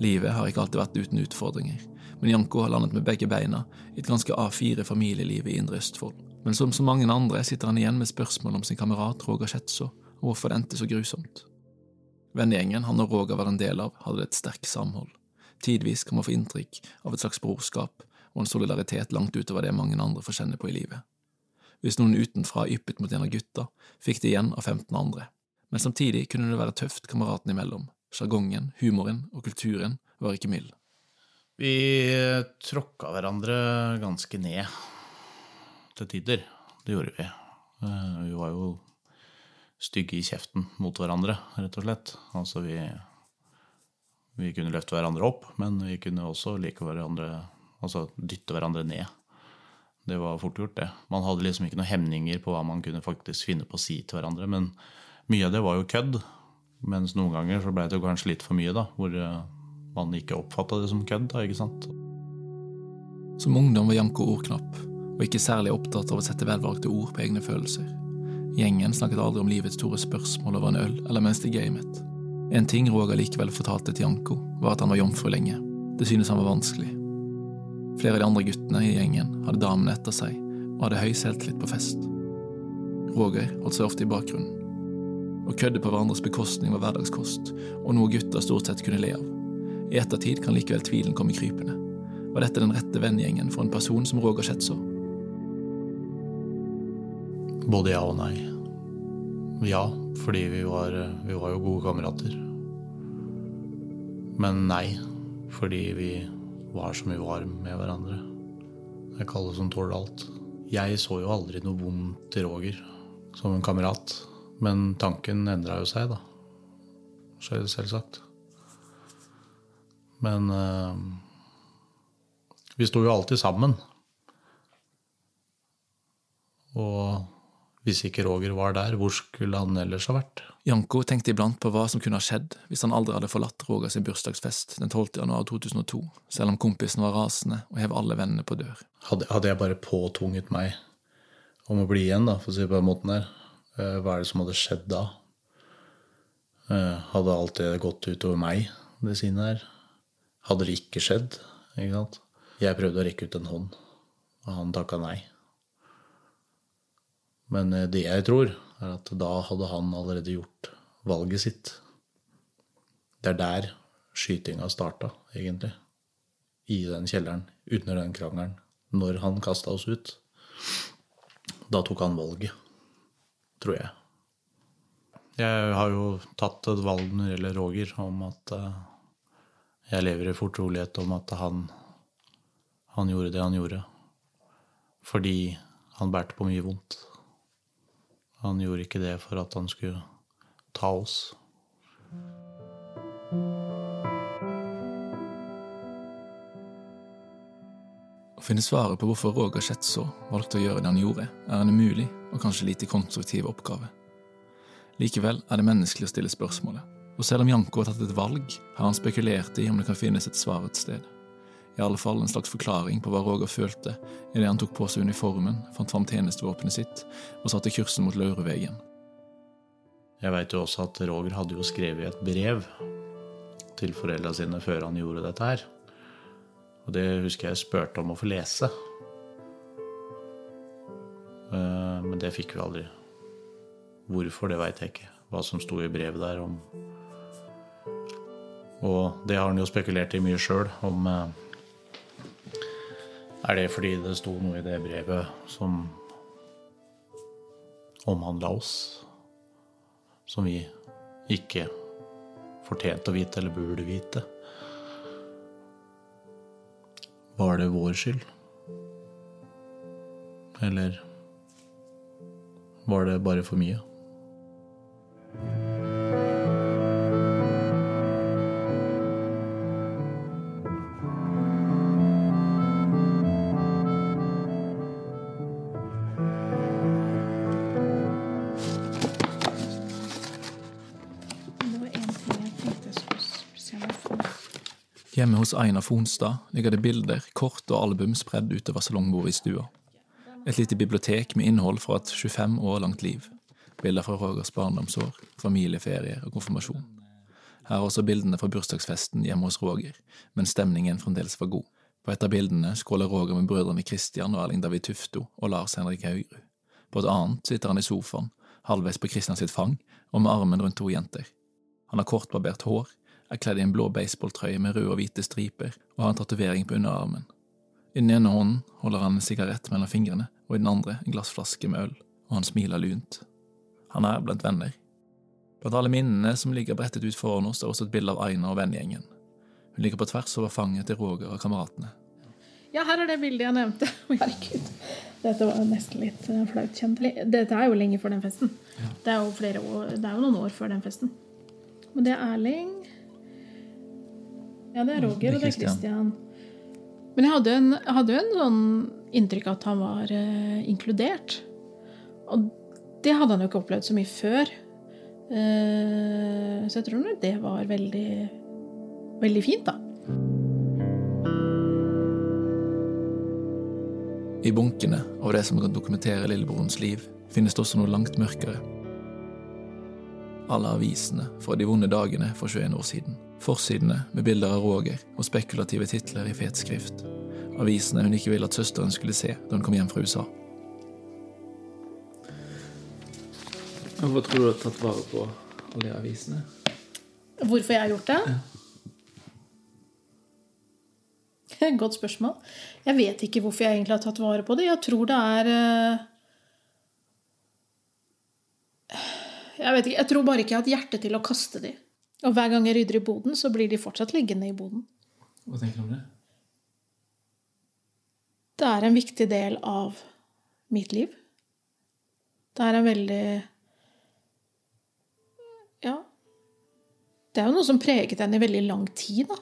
Livet 0.00 0.32
har 0.32 0.48
ikke 0.48 0.62
alltid 0.62 0.80
vært 0.80 0.96
uten 0.96 1.20
utfordringer, 1.20 1.82
men 2.20 2.30
Janko 2.30 2.64
har 2.64 2.72
landet 2.72 2.96
med 2.96 3.04
begge 3.04 3.28
beina 3.28 3.62
i 3.94 4.00
et 4.00 4.08
ganske 4.08 4.32
A4-familieliv 4.32 5.48
i 5.48 5.58
Indre 5.60 5.78
Østfold. 5.82 6.16
Men 6.44 6.56
som 6.56 6.72
så 6.72 6.82
mange 6.82 7.08
andre 7.12 7.44
sitter 7.44 7.68
han 7.68 7.78
igjen 7.78 8.00
med 8.00 8.08
spørsmål 8.08 8.56
om 8.56 8.64
sin 8.64 8.80
kamerat 8.80 9.28
Roger 9.28 9.52
Schetzo, 9.52 9.90
og 10.20 10.30
hvorfor 10.30 10.48
det 10.48 10.62
endte 10.62 10.80
så 10.80 10.88
grusomt. 10.88 11.44
Vennegjengen 12.34 12.86
han 12.88 13.02
og 13.02 13.12
Roger 13.14 13.38
var 13.38 13.48
en 13.50 13.60
del 13.60 13.80
av, 13.80 13.94
hadde 14.02 14.26
et 14.26 14.34
sterkt 14.34 14.66
samhold. 14.66 15.10
Tidvis 15.62 16.02
kan 16.04 16.18
man 16.18 16.26
få 16.26 16.34
inntrykk 16.34 16.80
av 17.06 17.14
et 17.14 17.22
slags 17.22 17.40
brorskap 17.40 18.04
og 18.34 18.42
en 18.42 18.50
solidaritet 18.50 19.14
langt 19.14 19.36
utover 19.36 19.62
det 19.62 19.74
mange 19.76 19.96
andre 20.02 20.22
får 20.24 20.40
kjenne 20.40 20.58
på 20.60 20.68
i 20.68 20.74
livet. 20.74 21.04
Hvis 21.84 22.00
noen 22.00 22.16
utenfra 22.16 22.66
yppet 22.72 23.00
mot 23.00 23.12
en 23.12 23.26
av 23.26 23.30
gutta, 23.30 23.68
fikk 24.02 24.22
de 24.22 24.32
igjen 24.32 24.50
av 24.56 24.64
15 24.66 24.96
andre. 24.98 25.28
Men 25.70 25.82
samtidig 25.82 26.26
kunne 26.32 26.50
det 26.50 26.58
være 26.58 26.74
tøft 26.80 27.06
kameratene 27.10 27.54
imellom. 27.54 27.86
Sjargongen, 28.14 28.72
humoren 28.80 29.24
og 29.34 29.44
kulturen 29.46 29.98
var 30.22 30.36
ikke 30.36 30.50
mild. 30.50 30.72
Vi 31.60 31.74
tråkka 32.66 33.12
hverandre 33.14 33.56
ganske 34.02 34.40
ned 34.42 34.66
til 35.94 36.10
tider. 36.10 36.42
Det 36.82 36.96
gjorde 36.96 37.14
vi. 37.18 37.28
Vi 37.84 38.34
var 38.38 38.54
jo 38.54 38.72
stygge 39.84 40.18
i 40.18 40.24
kjeften 40.24 40.68
mot 40.80 40.96
hverandre, 40.96 41.36
rett 41.58 41.76
og 41.80 41.84
slett. 41.84 42.14
Altså 42.36 42.62
vi, 42.64 42.78
vi 44.40 44.52
kunne 44.56 44.72
løfte 44.72 44.96
hverandre 44.96 45.26
opp, 45.28 45.50
men 45.60 45.76
vi 45.84 45.98
kunne 46.02 46.30
også 46.30 46.56
like 46.60 46.84
hverandre 46.86 47.50
Altså 47.84 48.06
dytte 48.16 48.54
hverandre 48.56 48.80
ned. 48.88 49.04
Det 50.08 50.16
var 50.16 50.38
fort 50.40 50.56
gjort, 50.56 50.76
det. 50.78 50.86
Man 51.12 51.24
hadde 51.26 51.44
liksom 51.44 51.66
ikke 51.66 51.76
noen 51.76 51.90
hemninger 51.90 52.38
på 52.40 52.52
hva 52.54 52.62
man 52.64 52.82
kunne 52.84 53.02
faktisk 53.04 53.48
finne 53.50 53.66
på 53.68 53.76
å 53.76 53.82
si 53.82 53.98
til 54.00 54.16
hverandre. 54.16 54.48
Men 54.48 54.70
mye 55.32 55.44
av 55.44 55.52
det 55.52 55.60
var 55.64 55.76
jo 55.76 55.84
kødd. 55.92 56.16
Mens 56.88 57.12
noen 57.16 57.34
ganger 57.36 57.60
så 57.60 57.72
ble 57.76 57.84
det 57.92 58.00
kanskje 58.00 58.30
litt 58.30 58.44
for 58.44 58.56
mye, 58.56 58.72
da. 58.72 58.86
Hvor 58.96 59.12
man 59.96 60.16
ikke 60.16 60.38
oppfatta 60.38 60.80
det 60.80 60.88
som 60.92 61.04
kødd, 61.08 61.28
da, 61.32 61.44
ikke 61.44 61.60
sant. 61.60 61.88
Som 63.40 63.60
ungdom 63.60 63.92
var 63.92 63.98
Janko 63.98 64.28
ordknapp, 64.38 64.80
og 65.18 65.26
ikke 65.28 65.42
særlig 65.42 65.74
opptatt 65.74 66.12
av 66.12 66.20
å 66.20 66.24
sette 66.24 66.48
velvalgte 66.48 66.92
ord 66.92 67.12
på 67.12 67.24
egne 67.24 67.44
følelser. 67.44 68.03
Gjengen 68.54 68.92
snakket 68.94 69.18
aldri 69.18 69.42
om 69.42 69.48
livets 69.50 69.74
store 69.74 69.98
spørsmål 69.98 70.60
over 70.60 70.70
en 70.70 70.78
øl 70.78 70.98
eller 71.08 71.22
mens 71.24 71.40
de 71.42 71.50
gamet. 71.50 72.02
En 72.54 72.66
ting 72.70 72.86
Roger 72.92 73.18
likevel 73.18 73.50
fortalte 73.50 73.90
til 73.92 74.06
Janko, 74.06 74.36
var 74.62 74.76
at 74.76 74.84
han 74.84 74.92
var 74.92 75.00
jomfru 75.00 75.30
lenge. 75.32 75.56
Det 75.98 76.06
synes 76.06 76.30
han 76.30 76.38
var 76.38 76.52
vanskelig. 76.52 76.90
Flere 77.98 78.14
av 78.14 78.20
de 78.20 78.28
andre 78.28 78.44
guttene 78.46 78.82
i 78.84 78.94
gjengen 78.94 79.40
hadde 79.46 79.62
damene 79.62 79.94
etter 79.94 80.14
seg 80.14 80.38
og 80.76 80.86
hadde 80.86 81.02
høy 81.02 81.12
selvtillit 81.18 81.58
på 81.58 81.70
fest. 81.70 81.98
Roger 83.14 83.50
holdt 83.62 83.78
seg 83.78 83.88
ofte 83.88 84.06
i 84.06 84.10
bakgrunnen. 84.10 84.62
Å 85.50 85.54
kødde 85.58 85.82
på 85.82 85.90
hverandres 85.90 86.22
bekostning 86.24 86.72
var 86.74 86.86
hverdagskost, 86.86 87.52
og 87.82 87.92
noe 87.94 88.10
gutter 88.10 88.42
stort 88.42 88.70
sett 88.70 88.86
kunne 88.86 89.02
le 89.02 89.12
av. 89.18 89.24
I 89.92 90.00
ettertid 90.00 90.40
kan 90.44 90.54
likevel 90.56 90.82
tvilen 90.86 91.14
komme 91.14 91.34
krypende. 91.36 91.74
Var 92.34 92.46
dette 92.46 92.62
den 92.62 92.74
rette 92.74 93.02
vennegjengen 93.02 93.50
for 93.54 93.66
en 93.66 93.74
person 93.74 94.06
som 94.08 94.22
Roger 94.22 94.46
Schätzer? 94.46 94.93
Både 97.64 97.94
ja 97.94 98.02
og 98.04 98.16
nei. 98.18 98.34
Ja, 99.64 99.86
fordi 100.20 100.42
vi 100.52 100.62
var, 100.68 100.92
vi 101.24 101.36
var 101.38 101.54
jo 101.54 101.62
gode 101.64 101.84
kamerater. 101.86 102.34
Men 104.42 104.66
nei, 104.68 104.98
fordi 105.54 105.82
vi 105.96 106.10
var 106.74 106.92
så 106.92 107.08
mye 107.08 107.22
var 107.22 107.46
med 107.48 107.78
hverandre. 107.78 108.18
Det 109.14 109.22
er 109.22 109.28
ikke 109.28 109.44
som 109.56 109.70
tåler 109.72 109.96
alt. 109.96 110.26
Jeg 110.74 110.98
så 111.00 111.20
jo 111.22 111.32
aldri 111.32 111.62
noe 111.64 111.78
vondt 111.78 112.36
i 112.36 112.44
Roger 112.44 112.78
som 113.38 113.54
en 113.54 113.64
kamerat. 113.64 114.12
Men 114.64 114.94
tanken 115.00 115.46
endra 115.48 115.80
jo 115.80 115.88
seg, 115.88 116.12
da. 116.12 116.20
Selvsagt. 117.44 118.20
Men 120.24 120.50
uh, 120.50 120.96
vi 122.76 122.88
sto 122.88 123.04
jo 123.04 123.12
alltid 123.12 123.40
sammen. 123.40 123.76
Og 126.74 127.33
hvis 127.84 128.00
ikke 128.08 128.24
Roger 128.24 128.54
var 128.56 128.74
der, 128.76 128.96
hvor 128.96 129.12
skulle 129.12 129.60
han 129.60 129.76
ellers 129.80 130.08
ha 130.08 130.16
vært? 130.16 130.42
Janko 130.64 131.02
tenkte 131.04 131.34
iblant 131.34 131.58
på 131.60 131.68
hva 131.72 131.84
som 131.92 132.00
kunne 132.00 132.16
ha 132.16 132.24
skjedd 132.24 132.56
hvis 132.70 132.82
han 132.86 132.94
aldri 132.96 133.16
hadde 133.18 133.28
forlatt 133.28 133.66
Roger 133.68 133.92
sin 133.92 134.06
bursdagsfest 134.06 134.78
den 134.80 134.88
12. 134.88 135.20
januar 135.20 135.44
2002, 135.50 136.00
selv 136.32 136.54
om 136.54 136.60
kompisen 136.60 137.04
var 137.04 137.16
rasende 137.18 137.62
og 137.68 137.80
hev 137.82 137.92
alle 137.92 138.16
vennene 138.18 138.46
på 138.48 138.56
dør. 138.60 138.80
Hadde, 139.10 139.28
hadde 139.28 139.52
jeg 139.52 139.60
bare 139.60 139.80
påtvunget 139.84 140.52
meg 140.54 140.72
om 141.68 141.80
å 141.80 141.88
bli 141.88 142.06
igjen, 142.08 142.26
da, 142.28 142.38
for 142.40 142.52
å 142.52 142.56
si 142.56 142.64
det 142.64 142.72
på 142.72 142.80
den 142.80 142.88
måten 142.88 143.12
der, 143.12 143.28
Eh, 143.74 143.98
hva 143.98 144.14
er 144.14 144.22
det 144.22 144.30
som 144.30 144.44
hadde 144.44 144.54
skjedd 144.54 144.84
da? 144.90 145.02
Eh, 146.70 146.98
hadde 147.10 147.34
alt 147.34 147.58
det 147.58 147.72
gått 147.82 148.06
utover 148.06 148.38
meg, 148.38 148.68
det 149.02 149.16
sine 149.18 149.48
her? 149.48 149.64
Hadde 150.46 150.68
det 150.68 150.76
ikke 150.78 151.02
skjedd? 151.02 151.40
Ikke 151.74 151.96
sant? 151.96 152.20
Jeg 152.62 152.78
prøvde 152.78 153.02
å 153.02 153.06
rekke 153.08 153.26
ut 153.26 153.38
en 153.40 153.50
hånd, 153.50 153.78
og 154.46 154.52
han 154.60 154.70
takka 154.76 155.00
nei. 155.02 155.16
Men 157.54 157.72
eh, 157.72 157.88
det 157.90 158.04
jeg 158.06 158.26
tror, 158.26 158.52
er 158.80 158.96
at 158.96 159.14
da 159.20 159.30
hadde 159.48 159.70
han 159.70 159.94
allerede 159.94 160.36
gjort 160.36 160.72
valget 161.08 161.44
sitt. 161.46 161.72
Det 163.22 163.32
er 163.34 163.40
der 163.40 163.70
skytinga 164.14 164.68
starta, 164.72 165.12
egentlig. 165.34 165.72
I 166.70 166.84
den 166.88 167.08
kjelleren, 167.08 167.46
under 167.70 168.02
den 168.02 168.12
krangelen. 168.16 168.58
Når 168.94 169.22
han 169.24 169.40
kasta 169.42 169.72
oss 169.74 169.88
ut. 169.88 170.16
Da 171.72 171.80
tok 171.82 172.04
han 172.04 172.18
valget 172.18 172.52
tror 173.64 173.78
jeg. 173.78 173.92
Jeg 175.40 175.70
har 175.74 175.90
jo 175.90 176.04
tatt 176.38 176.68
et 176.70 176.82
valg 176.84 177.08
når 177.10 177.24
det 177.24 177.32
gjelder 177.34 177.56
Roger, 177.58 177.94
om 178.04 178.20
at 178.28 178.54
eh, 178.54 178.76
jeg 179.90 180.06
lever 180.06 180.30
i 180.30 180.36
fortrolighet 180.36 181.00
om 181.02 181.16
at 181.16 181.34
han, 181.40 181.64
han 182.98 183.10
gjorde 183.10 183.32
det 183.34 183.42
han 183.42 183.56
gjorde. 183.56 183.80
Fordi 185.04 185.36
han 185.98 186.14
bærte 186.14 186.36
på 186.38 186.46
mye 186.48 186.62
vondt. 186.64 187.00
Han 188.44 188.60
gjorde 188.60 188.84
ikke 188.84 189.00
det 189.00 189.14
for 189.22 189.40
at 189.40 189.54
han 189.56 189.64
skulle 189.72 190.02
ta 190.76 190.90
oss. 190.92 191.32
Å 198.36 198.44
finne 198.44 198.60
svaret 198.60 199.00
på 199.00 199.08
hvorfor 199.08 199.32
Roger 199.32 199.64
Schetzo 199.64 200.04
valgte 200.28 200.60
å 200.60 200.64
gjøre 200.66 200.82
det 200.84 200.90
han 200.90 201.00
gjorde, 201.00 201.24
er 201.48 201.62
en 201.62 201.72
umulig 201.72 202.04
og 202.34 202.42
kanskje 202.42 202.68
lite 202.68 202.90
konstruktiv 202.90 203.48
oppgave. 203.48 203.88
Likevel 205.00 205.40
er 205.48 205.56
det 205.56 205.64
menneskelig 205.64 206.10
å 206.10 206.12
stille 206.12 206.28
spørsmålet, 206.28 206.84
og 207.16 207.24
selv 207.24 207.46
om 207.46 207.54
Janko 207.54 207.80
har 207.80 207.94
tatt 207.94 208.04
et 208.04 208.12
valg, 208.14 208.60
har 208.76 208.84
han 208.84 209.00
spekulert 209.00 209.56
i 209.56 209.70
om 209.72 209.80
det 209.80 209.88
kan 209.88 209.96
finnes 209.96 210.28
et 210.28 210.36
svar 210.36 210.68
et 210.68 210.84
sted. 210.84 211.13
I 211.74 211.82
alle 211.82 211.98
fall 211.98 212.20
en 212.22 212.30
slags 212.30 212.52
forklaring 212.52 213.00
på 213.02 213.10
hva 213.10 213.22
Roger 213.24 213.50
følte 213.50 213.96
idet 214.34 214.46
han 214.46 214.58
tok 214.60 214.74
på 214.76 214.86
seg 214.90 215.06
uniformen, 215.06 215.58
fant 215.74 215.90
fram 215.90 216.06
tjenestevåpenet 216.06 216.76
sitt 216.76 217.04
og 217.42 217.50
satte 217.50 217.72
kursen 217.74 218.06
mot 218.06 218.18
Laurevegen. 218.18 218.76
Jeg 220.22 220.32
veit 220.32 220.54
jo 220.54 220.62
også 220.62 220.86
at 220.86 221.00
Roger 221.04 221.34
hadde 221.36 221.56
jo 221.58 221.66
skrevet 221.66 222.08
et 222.08 222.22
brev 222.24 222.62
til 223.76 223.94
foreldra 223.96 224.32
sine 224.36 224.60
før 224.62 224.86
han 224.86 224.96
gjorde 224.96 225.24
dette 225.26 225.50
her. 225.50 225.64
Og 226.86 226.94
det 226.94 227.04
husker 227.24 227.50
jeg 227.50 227.60
spurte 227.60 228.00
om 228.00 228.12
å 228.14 228.18
få 228.18 228.28
lese. 228.30 228.70
Eh, 231.52 231.98
men 232.04 232.20
det 232.22 232.32
fikk 232.36 232.54
vi 232.56 232.62
aldri. 232.64 232.84
Hvorfor, 234.08 234.52
det 234.52 234.60
veit 234.60 234.80
jeg 234.80 234.92
ikke. 234.94 235.10
Hva 235.32 235.42
som 235.44 235.62
sto 235.62 235.80
i 235.82 235.90
brevet 235.90 236.20
der 236.20 236.42
om 236.44 236.58
Og 238.84 239.24
det 239.24 239.38
har 239.38 239.48
han 239.48 239.58
jo 239.58 239.64
spekulert 239.64 240.12
i 240.12 240.20
mye 240.20 240.36
sjøl, 240.40 240.68
om 240.84 241.06
eh, 241.08 241.43
Er 243.44 243.58
det 243.58 243.66
fordi 243.74 243.90
det 244.00 244.14
sto 244.16 244.32
noe 244.40 244.56
i 244.56 244.64
det 244.64 244.78
brevet 244.80 245.50
som 245.52 245.82
omhandla 248.08 248.54
oss? 248.56 248.70
Som 250.24 250.48
vi 250.48 250.62
ikke 251.28 251.66
fortjente 252.64 253.12
å 253.12 253.16
vite, 253.16 253.42
eller 253.42 253.52
burde 253.52 253.84
vite? 253.84 254.24
Var 257.36 257.60
det 257.60 257.68
vår 257.74 257.92
skyld? 258.00 258.24
Eller 260.64 260.96
var 262.88 263.04
det 263.10 263.18
bare 263.28 263.44
for 263.44 263.60
mye. 263.60 263.76
Hjemme 285.24 285.36
hos 285.36 285.54
Einar 285.54 285.80
Fonstad 285.80 286.36
ligger 286.50 286.70
det 286.70 286.82
bilder, 286.84 287.22
kort 287.32 287.70
og 287.70 287.78
album 287.78 288.12
spredd 288.12 288.50
utover 288.52 288.82
salongbordet 288.84 289.30
i 289.30 289.36
stua. 289.38 289.62
Et 290.44 290.58
lite 290.58 290.76
bibliotek 290.76 291.32
med 291.32 291.46
innhold 291.48 291.78
fra 291.80 291.96
et 291.96 292.10
25 292.12 292.58
år 292.60 292.82
langt 292.84 293.00
liv. 293.02 293.30
Bilder 293.80 294.04
fra 294.04 294.18
Rogers 294.20 294.52
barndomsår, 294.52 295.14
familieferier 295.40 296.26
og 296.26 296.34
konfirmasjon. 296.34 296.82
Her 297.70 297.78
er 297.78 297.86
også 297.86 298.04
bildene 298.04 298.36
fra 298.36 298.50
bursdagsfesten 298.52 299.24
hjemme 299.24 299.48
hos 299.48 299.56
Roger, 299.62 299.96
men 300.36 300.44
stemningen 300.44 301.00
fremdeles 301.00 301.38
var 301.40 301.48
god. 301.54 301.64
På 302.04 302.12
et 302.12 302.26
av 302.26 302.28
bildene 302.34 302.74
skåler 302.76 303.08
Roger 303.08 303.38
med 303.38 303.48
brødrene 303.48 303.86
Christian 303.88 304.36
og 304.36 304.42
Erling 304.42 304.60
David 304.60 304.84
Tufto 304.90 305.22
og 305.38 305.54
Lars 305.54 305.78
Henrik 305.80 306.04
Haugerud. 306.04 306.44
På 306.92 307.00
et 307.00 307.08
annet 307.08 307.48
sitter 307.48 307.72
han 307.72 307.80
i 307.80 307.86
sofaen, 307.88 308.28
halvveis 308.68 309.00
på 309.00 309.08
Christian 309.08 309.40
sitt 309.40 309.56
fang 309.56 309.78
og 310.12 310.20
med 310.20 310.34
armen 310.34 310.66
rundt 310.68 310.76
to 310.82 310.92
jenter. 310.92 311.24
Han 311.88 312.04
har 312.04 312.10
kortbarbert 312.12 312.68
hår, 312.68 312.92
er 313.34 313.42
kledd 313.42 313.58
i 313.60 313.64
en 313.64 313.72
blå 313.74 313.88
baseballtrøye 313.92 314.60
med 314.62 314.76
røde 314.76 314.92
og 314.92 315.00
hvite 315.00 315.24
striper 315.26 315.74
og 315.96 316.04
har 316.04 316.14
en 316.14 316.20
tatovering 316.20 316.66
på 316.68 316.78
underarmen. 316.78 317.26
I 317.94 318.02
den 318.02 318.10
ene 318.10 318.30
hånden 318.30 318.62
holder 318.82 319.04
han 319.04 319.18
en 319.18 319.22
sigarett 319.24 319.70
mellom 319.70 319.90
fingrene, 319.90 320.26
og 320.48 320.56
i 320.56 320.60
den 320.60 320.70
andre 320.70 320.96
en 321.00 321.14
glassflaske 321.14 321.68
med 321.70 321.86
øl, 321.86 321.92
og 322.28 322.40
han 322.40 322.46
smiler 322.46 322.82
lunt. 322.82 323.20
Han 323.94 324.06
er 324.08 324.22
blant 324.24 324.42
venner. 324.42 324.72
Blant 325.62 325.76
alle 325.78 325.92
minnene 325.92 326.34
som 326.36 326.52
ligger 326.52 326.74
brettet 326.78 327.04
ut 327.06 327.16
foran 327.16 327.46
oss, 327.46 327.62
er 327.62 327.70
også 327.70 327.86
et 327.86 327.92
bilde 327.94 328.12
av 328.12 328.24
Aina 328.26 328.50
og 328.50 328.58
vennegjengen. 328.58 329.04
Hun 329.74 329.86
ligger 329.86 330.00
på 330.02 330.08
tvers 330.10 330.34
over 330.40 330.50
fanget 330.50 330.90
til 330.90 330.98
Roger 330.98 331.30
og 331.30 331.40
kameratene. 331.42 331.92
Ja, 332.74 332.82
her 332.82 333.04
er 333.04 333.06
det 333.06 333.20
bildet 333.22 333.46
jeg 333.46 333.54
nevnte. 333.54 333.86
Herregud. 334.10 334.70
Dette 335.22 335.46
var 335.46 335.60
nesten 335.68 336.02
litt 336.02 336.26
eh, 336.28 336.42
flaut 336.50 336.74
kjent. 336.74 336.98
Dette 337.30 337.54
er 337.54 337.70
jo 337.70 337.78
lenge 337.78 338.00
før 338.02 338.16
den 338.16 338.24
festen. 338.24 338.50
Ja. 338.74 338.90
Det, 339.04 339.14
er 339.14 339.22
jo 339.22 339.70
år, 339.78 339.94
det 339.94 340.10
er 340.10 340.16
jo 340.18 340.24
noen 340.26 340.40
år 340.42 340.50
før 340.52 340.74
den 340.74 340.82
festen. 340.82 341.14
Men 341.94 342.08
det 342.08 342.16
er 342.16 342.24
Erling 342.34 342.72
Ja, 344.74 344.82
det 344.82 344.96
er 344.96 345.04
Roger, 345.06 345.36
og 345.36 345.42
det 345.42 345.48
er 345.52 345.54
Christian. 345.54 346.10
Men 347.14 347.28
jeg 347.28 347.30
hadde, 347.30 347.56
en, 347.60 347.70
jeg 347.78 347.94
hadde 347.94 348.14
jo 348.14 348.20
en 348.20 348.32
sånn 348.40 348.62
inntrykk 349.14 349.46
av 349.46 349.58
at 349.58 349.66
han 349.68 349.82
var 349.84 350.10
eh, 350.10 350.62
inkludert. 350.66 351.36
Og 352.34 352.48
det 353.04 353.14
hadde 353.14 353.36
han 353.36 353.44
jo 353.44 353.50
ikke 353.50 353.60
opplevd 353.60 353.86
så 353.86 353.94
mye 353.94 354.10
før. 354.10 354.50
Eh, 355.30 356.64
så 356.66 356.80
jeg 356.80 356.88
tror 356.88 357.04
nok 357.04 357.20
det 357.22 357.34
var 357.44 357.68
veldig, 357.70 358.08
veldig 359.22 359.44
fint, 359.46 359.70
da. 359.70 359.78
I 364.44 364.52
bunkene 364.52 364.98
av 365.22 365.32
det 365.32 365.44
som 365.46 365.62
kan 365.62 365.72
dokumentere 365.72 366.26
lillebrorens 366.28 366.80
liv, 366.82 367.06
finnes 367.32 367.54
det 367.54 367.62
også 367.62 367.78
noe 367.78 367.94
langt 367.94 368.18
mørkere. 368.20 368.58
Alle 370.52 370.74
avisene 370.76 371.30
fra 371.40 371.54
de 371.56 371.64
vonde 371.64 371.88
dagene 371.88 372.34
for 372.36 372.50
21 372.50 372.74
år 372.76 372.84
siden. 372.90 373.16
Forsidene 373.44 373.98
med 374.16 374.24
bilder 374.24 374.54
av 374.56 374.64
Roger 374.64 375.02
og 375.18 375.26
spekulative 375.26 375.84
titler 375.90 376.30
i 376.30 376.36
fet 376.36 376.56
skrift. 376.56 377.02
Avisene 377.60 378.06
hun 378.06 378.16
ikke 378.16 378.32
ville 378.32 378.48
at 378.48 378.56
søsteren 378.56 378.92
skulle 378.94 379.12
se 379.16 379.34
da 379.36 379.52
hun 379.52 379.64
kom 379.64 379.76
hjem 379.76 379.90
fra 379.90 380.00
USA. 380.00 380.24
Hvorfor 384.00 384.24
tror 384.24 384.38
du 384.38 384.44
du 384.44 384.48
har 384.48 384.58
tatt 384.62 384.80
vare 384.80 385.04
på 385.10 385.26
alle 385.26 385.84
de 385.84 385.92
avisene? 385.92 386.40
Hvorfor 387.44 387.72
jeg 387.76 387.82
har 387.84 387.92
gjort 387.92 388.10
det? 388.14 388.22
Godt 391.84 392.00
spørsmål. 392.00 392.34
Jeg 392.88 392.96
vet 392.96 393.28
ikke 393.28 393.44
hvorfor 393.44 393.64
jeg 393.66 393.76
egentlig 393.76 393.96
har 393.98 394.04
tatt 394.04 394.24
vare 394.24 394.44
på 394.46 394.56
det. 394.58 394.70
Jeg 394.70 394.80
tror 394.88 395.04
det 395.12 395.20
er 395.36 395.44
eh, 395.52 395.96
Jeg 399.64 399.70
vet 399.76 399.86
ikke, 399.86 399.98
jeg 400.00 400.08
tror 400.10 400.22
bare 400.26 400.40
ikke 400.42 400.52
jeg 400.52 400.58
har 400.58 400.64
hatt 400.64 400.74
hjerte 400.74 400.98
til 401.04 401.14
å 401.16 401.24
kaste 401.24 401.60
de. 401.62 401.76
Og 402.24 402.32
hver 402.32 402.50
gang 402.52 402.66
jeg 402.66 402.78
rydder 402.78 402.98
i 402.98 403.04
boden, 403.04 403.36
så 403.36 403.50
blir 403.52 403.68
de 403.68 403.80
fortsatt 403.80 404.14
liggende 404.16 404.48
i 404.48 404.56
boden. 404.56 404.86
Hva 405.44 405.60
tenker 405.60 405.80
du 405.80 405.84
om 405.84 405.92
det? 405.92 406.00
Det 408.54 408.68
er 408.70 408.86
en 408.86 408.96
viktig 408.96 409.26
del 409.28 409.58
av 409.66 409.98
mitt 410.72 410.94
liv. 410.96 411.12
Det 412.54 412.64
er 412.64 412.78
en 412.78 412.86
veldig 412.86 413.24
Ja. 415.84 415.98
Det 417.34 417.42
er 417.42 417.50
jo 417.50 417.56
noe 417.58 417.66
som 417.66 417.78
preget 417.82 418.20
henne 418.22 418.38
i 418.38 418.40
veldig 418.40 418.62
lang 418.68 418.86
tid, 418.94 419.28
da. 419.28 419.36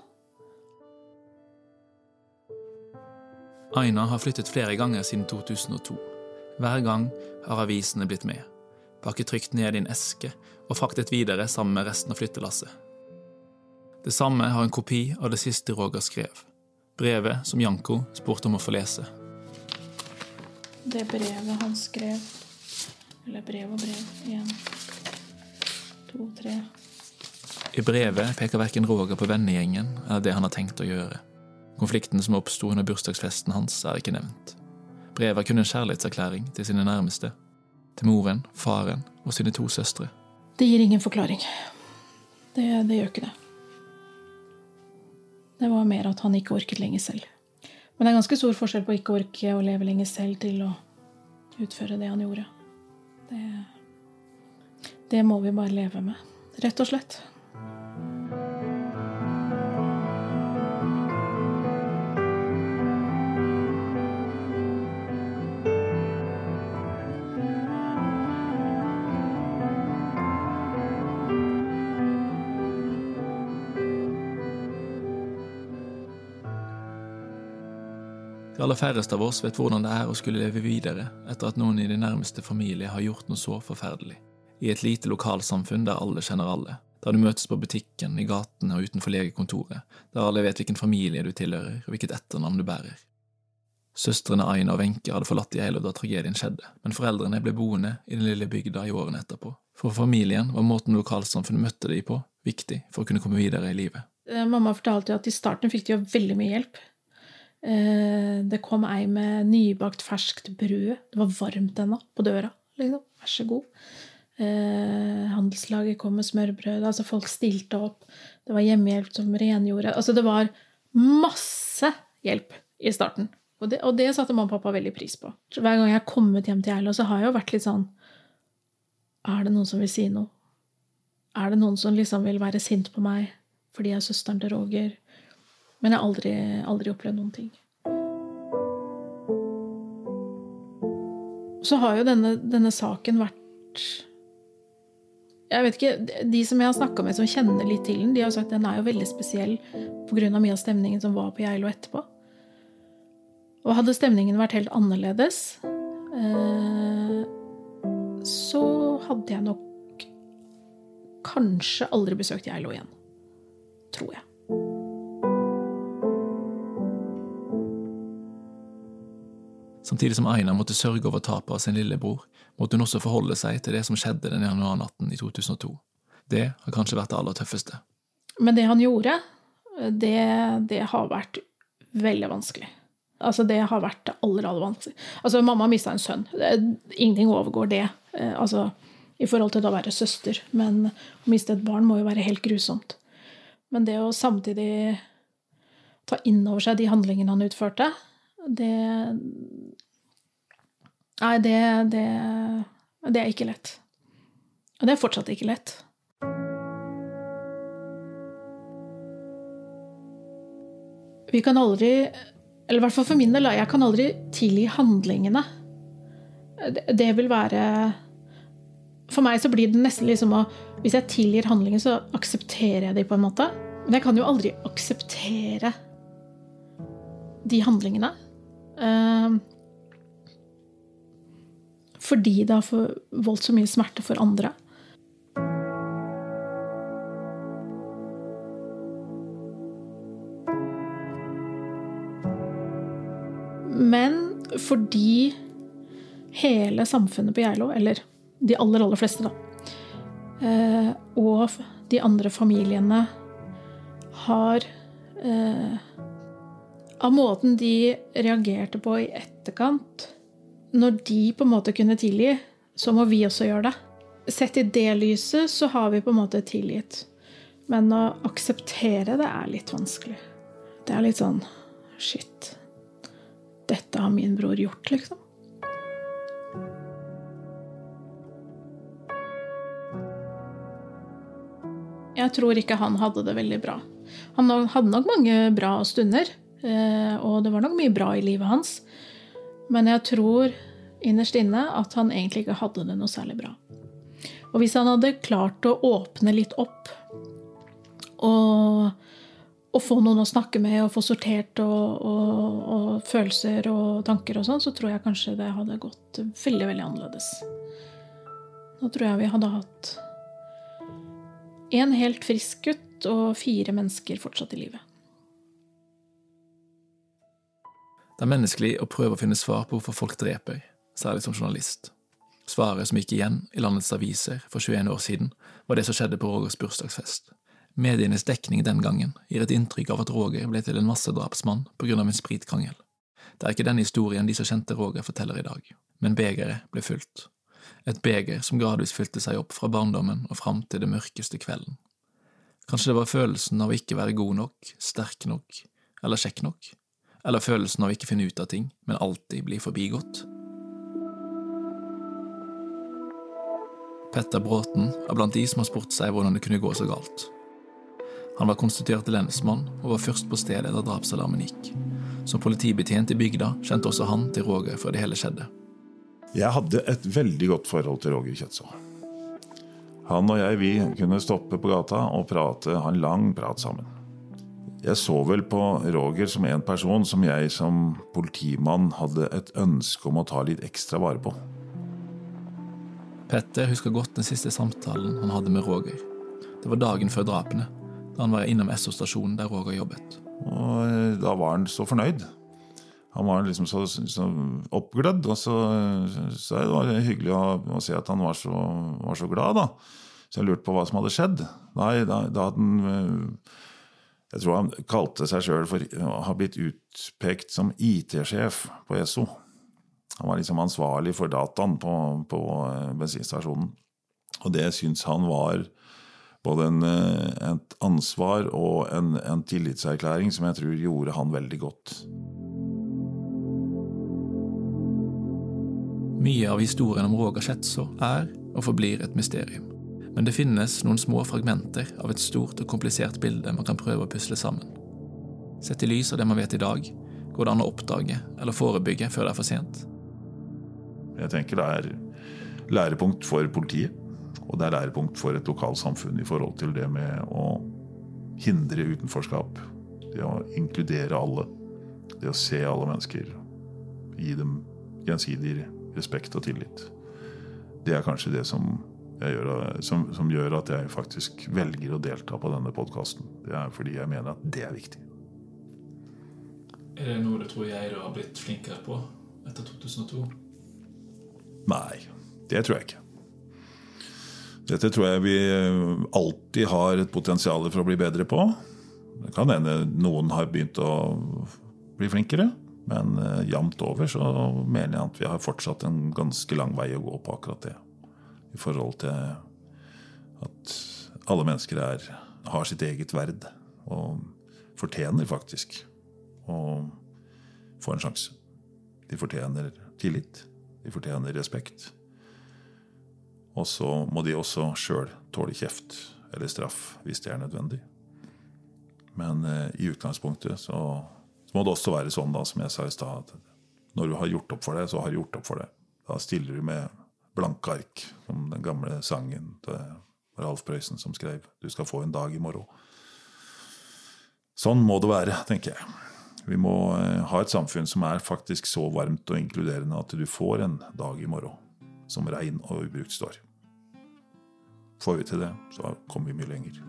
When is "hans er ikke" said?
33.54-34.14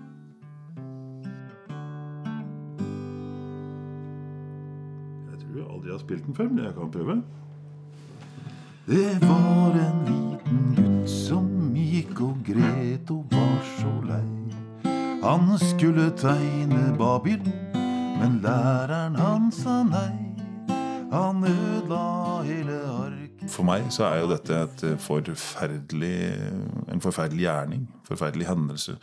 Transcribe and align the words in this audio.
Jeg 5.31 5.39
tror 5.45 5.71
aldri 5.71 5.93
har 5.93 6.01
spilt 6.01 6.25
den 6.25 6.37
før, 6.37 6.49
men 6.51 6.65
jeg 6.65 6.75
kan 6.77 6.91
prøve. 6.91 7.17
Det 8.85 9.17
var 9.21 9.71
en 9.71 9.99
liten 10.05 10.75
gutt 10.75 11.09
som 11.09 11.45
gikk 11.71 12.17
og 12.19 12.41
gret 12.43 13.11
og 13.15 13.31
var 13.31 13.61
så 13.77 13.91
lei. 14.03 14.25
Han 15.23 15.53
skulle 15.61 16.09
tegne 16.19 16.89
Babil, 16.99 17.47
men 18.19 18.41
læreren 18.43 19.15
han 19.15 19.47
sa 19.55 19.77
nei. 19.87 20.11
Han 21.15 21.47
ødela 21.47 22.43
hele 22.43 22.77
arket. 22.91 23.47
For 23.55 23.63
meg 23.71 23.87
så 23.87 24.09
er 24.09 24.19
jo 24.25 24.31
dette 24.35 24.61
et 24.65 24.85
forferdelig, 24.99 26.15
en 26.91 27.07
forferdelig 27.07 27.47
gjerning. 27.47 27.87
Forferdelig 28.03 28.51
hendelse. 28.51 28.99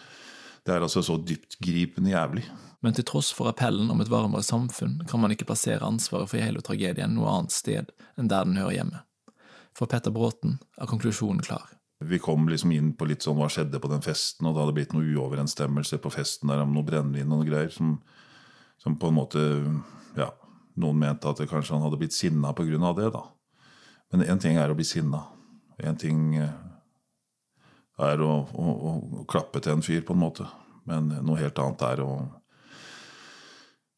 Det 0.61 0.77
er 0.77 0.85
altså 0.85 1.01
så 1.01 1.17
dyptgripende 1.17 2.13
jævlig. 2.13 2.45
Men 2.85 2.93
til 2.93 3.09
tross 3.09 3.33
for 3.33 3.49
appellen 3.49 3.89
om 3.89 4.05
et 4.05 4.13
varmere 4.13 4.45
samfunn, 4.45 5.01
kan 5.09 5.25
man 5.25 5.33
ikke 5.33 5.49
plassere 5.49 5.87
ansvaret 5.89 6.29
for 6.29 6.37
hele 6.37 6.61
tragedien 6.61 7.17
noe 7.17 7.33
annet 7.33 7.57
sted 7.57 7.89
enn 8.21 8.29
der 8.29 8.45
den 8.45 8.61
hører 8.61 8.77
hjemme. 8.83 9.09
For 9.81 9.89
Petter 9.89 10.13
Bråten 10.13 10.59
er 10.77 10.89
konklusjonen 10.91 11.41
klar. 11.41 11.65
Vi 12.05 12.19
kom 12.21 12.49
liksom 12.49 12.73
inn 12.73 12.93
på 12.97 13.07
litt 13.09 13.25
sånn 13.25 13.39
hva 13.39 13.49
skjedde 13.53 13.81
på 13.81 13.89
den 13.89 14.05
festen, 14.05 14.47
og 14.49 14.55
det 14.55 14.63
hadde 14.63 14.75
blitt 14.77 14.93
noe 14.97 15.09
uoverensstemmelse 15.09 15.99
på 16.05 16.13
festen 16.13 16.53
der 16.53 16.63
om 16.65 16.73
noe 16.73 16.85
brennevin 16.85 17.33
og 17.33 17.41
noe 17.41 17.49
greier, 17.49 17.73
som, 17.73 17.99
som 18.81 18.99
på 19.01 19.11
en 19.11 19.19
måte 19.21 19.45
Ja, 20.19 20.33
noen 20.81 20.99
mente 21.01 21.31
at 21.31 21.41
kanskje 21.49 21.77
han 21.77 21.85
hadde 21.85 22.01
blitt 22.01 22.17
sinna 22.17 22.53
på 22.57 22.65
grunn 22.69 22.85
av 22.85 22.97
det, 22.99 23.09
da. 23.15 23.23
Men 24.13 24.25
én 24.27 24.41
ting 24.43 24.59
er 24.59 24.73
å 24.73 24.77
bli 24.77 24.85
sinna. 24.85 25.23
Én 25.81 25.97
ting 26.01 26.35
eh, 26.41 26.57
er 28.05 28.25
å, 28.25 28.33
å, 28.43 28.73
å, 28.91 29.25
klappe 29.31 29.63
til 29.63 29.77
en 29.77 29.85
fyr, 29.87 30.03
på 30.05 30.17
en 30.17 30.25
måte. 30.25 30.49
Men 30.89 31.13
noe 31.23 31.39
helt 31.39 31.61
annet 31.63 31.85
er 31.87 32.03
å 32.03 32.11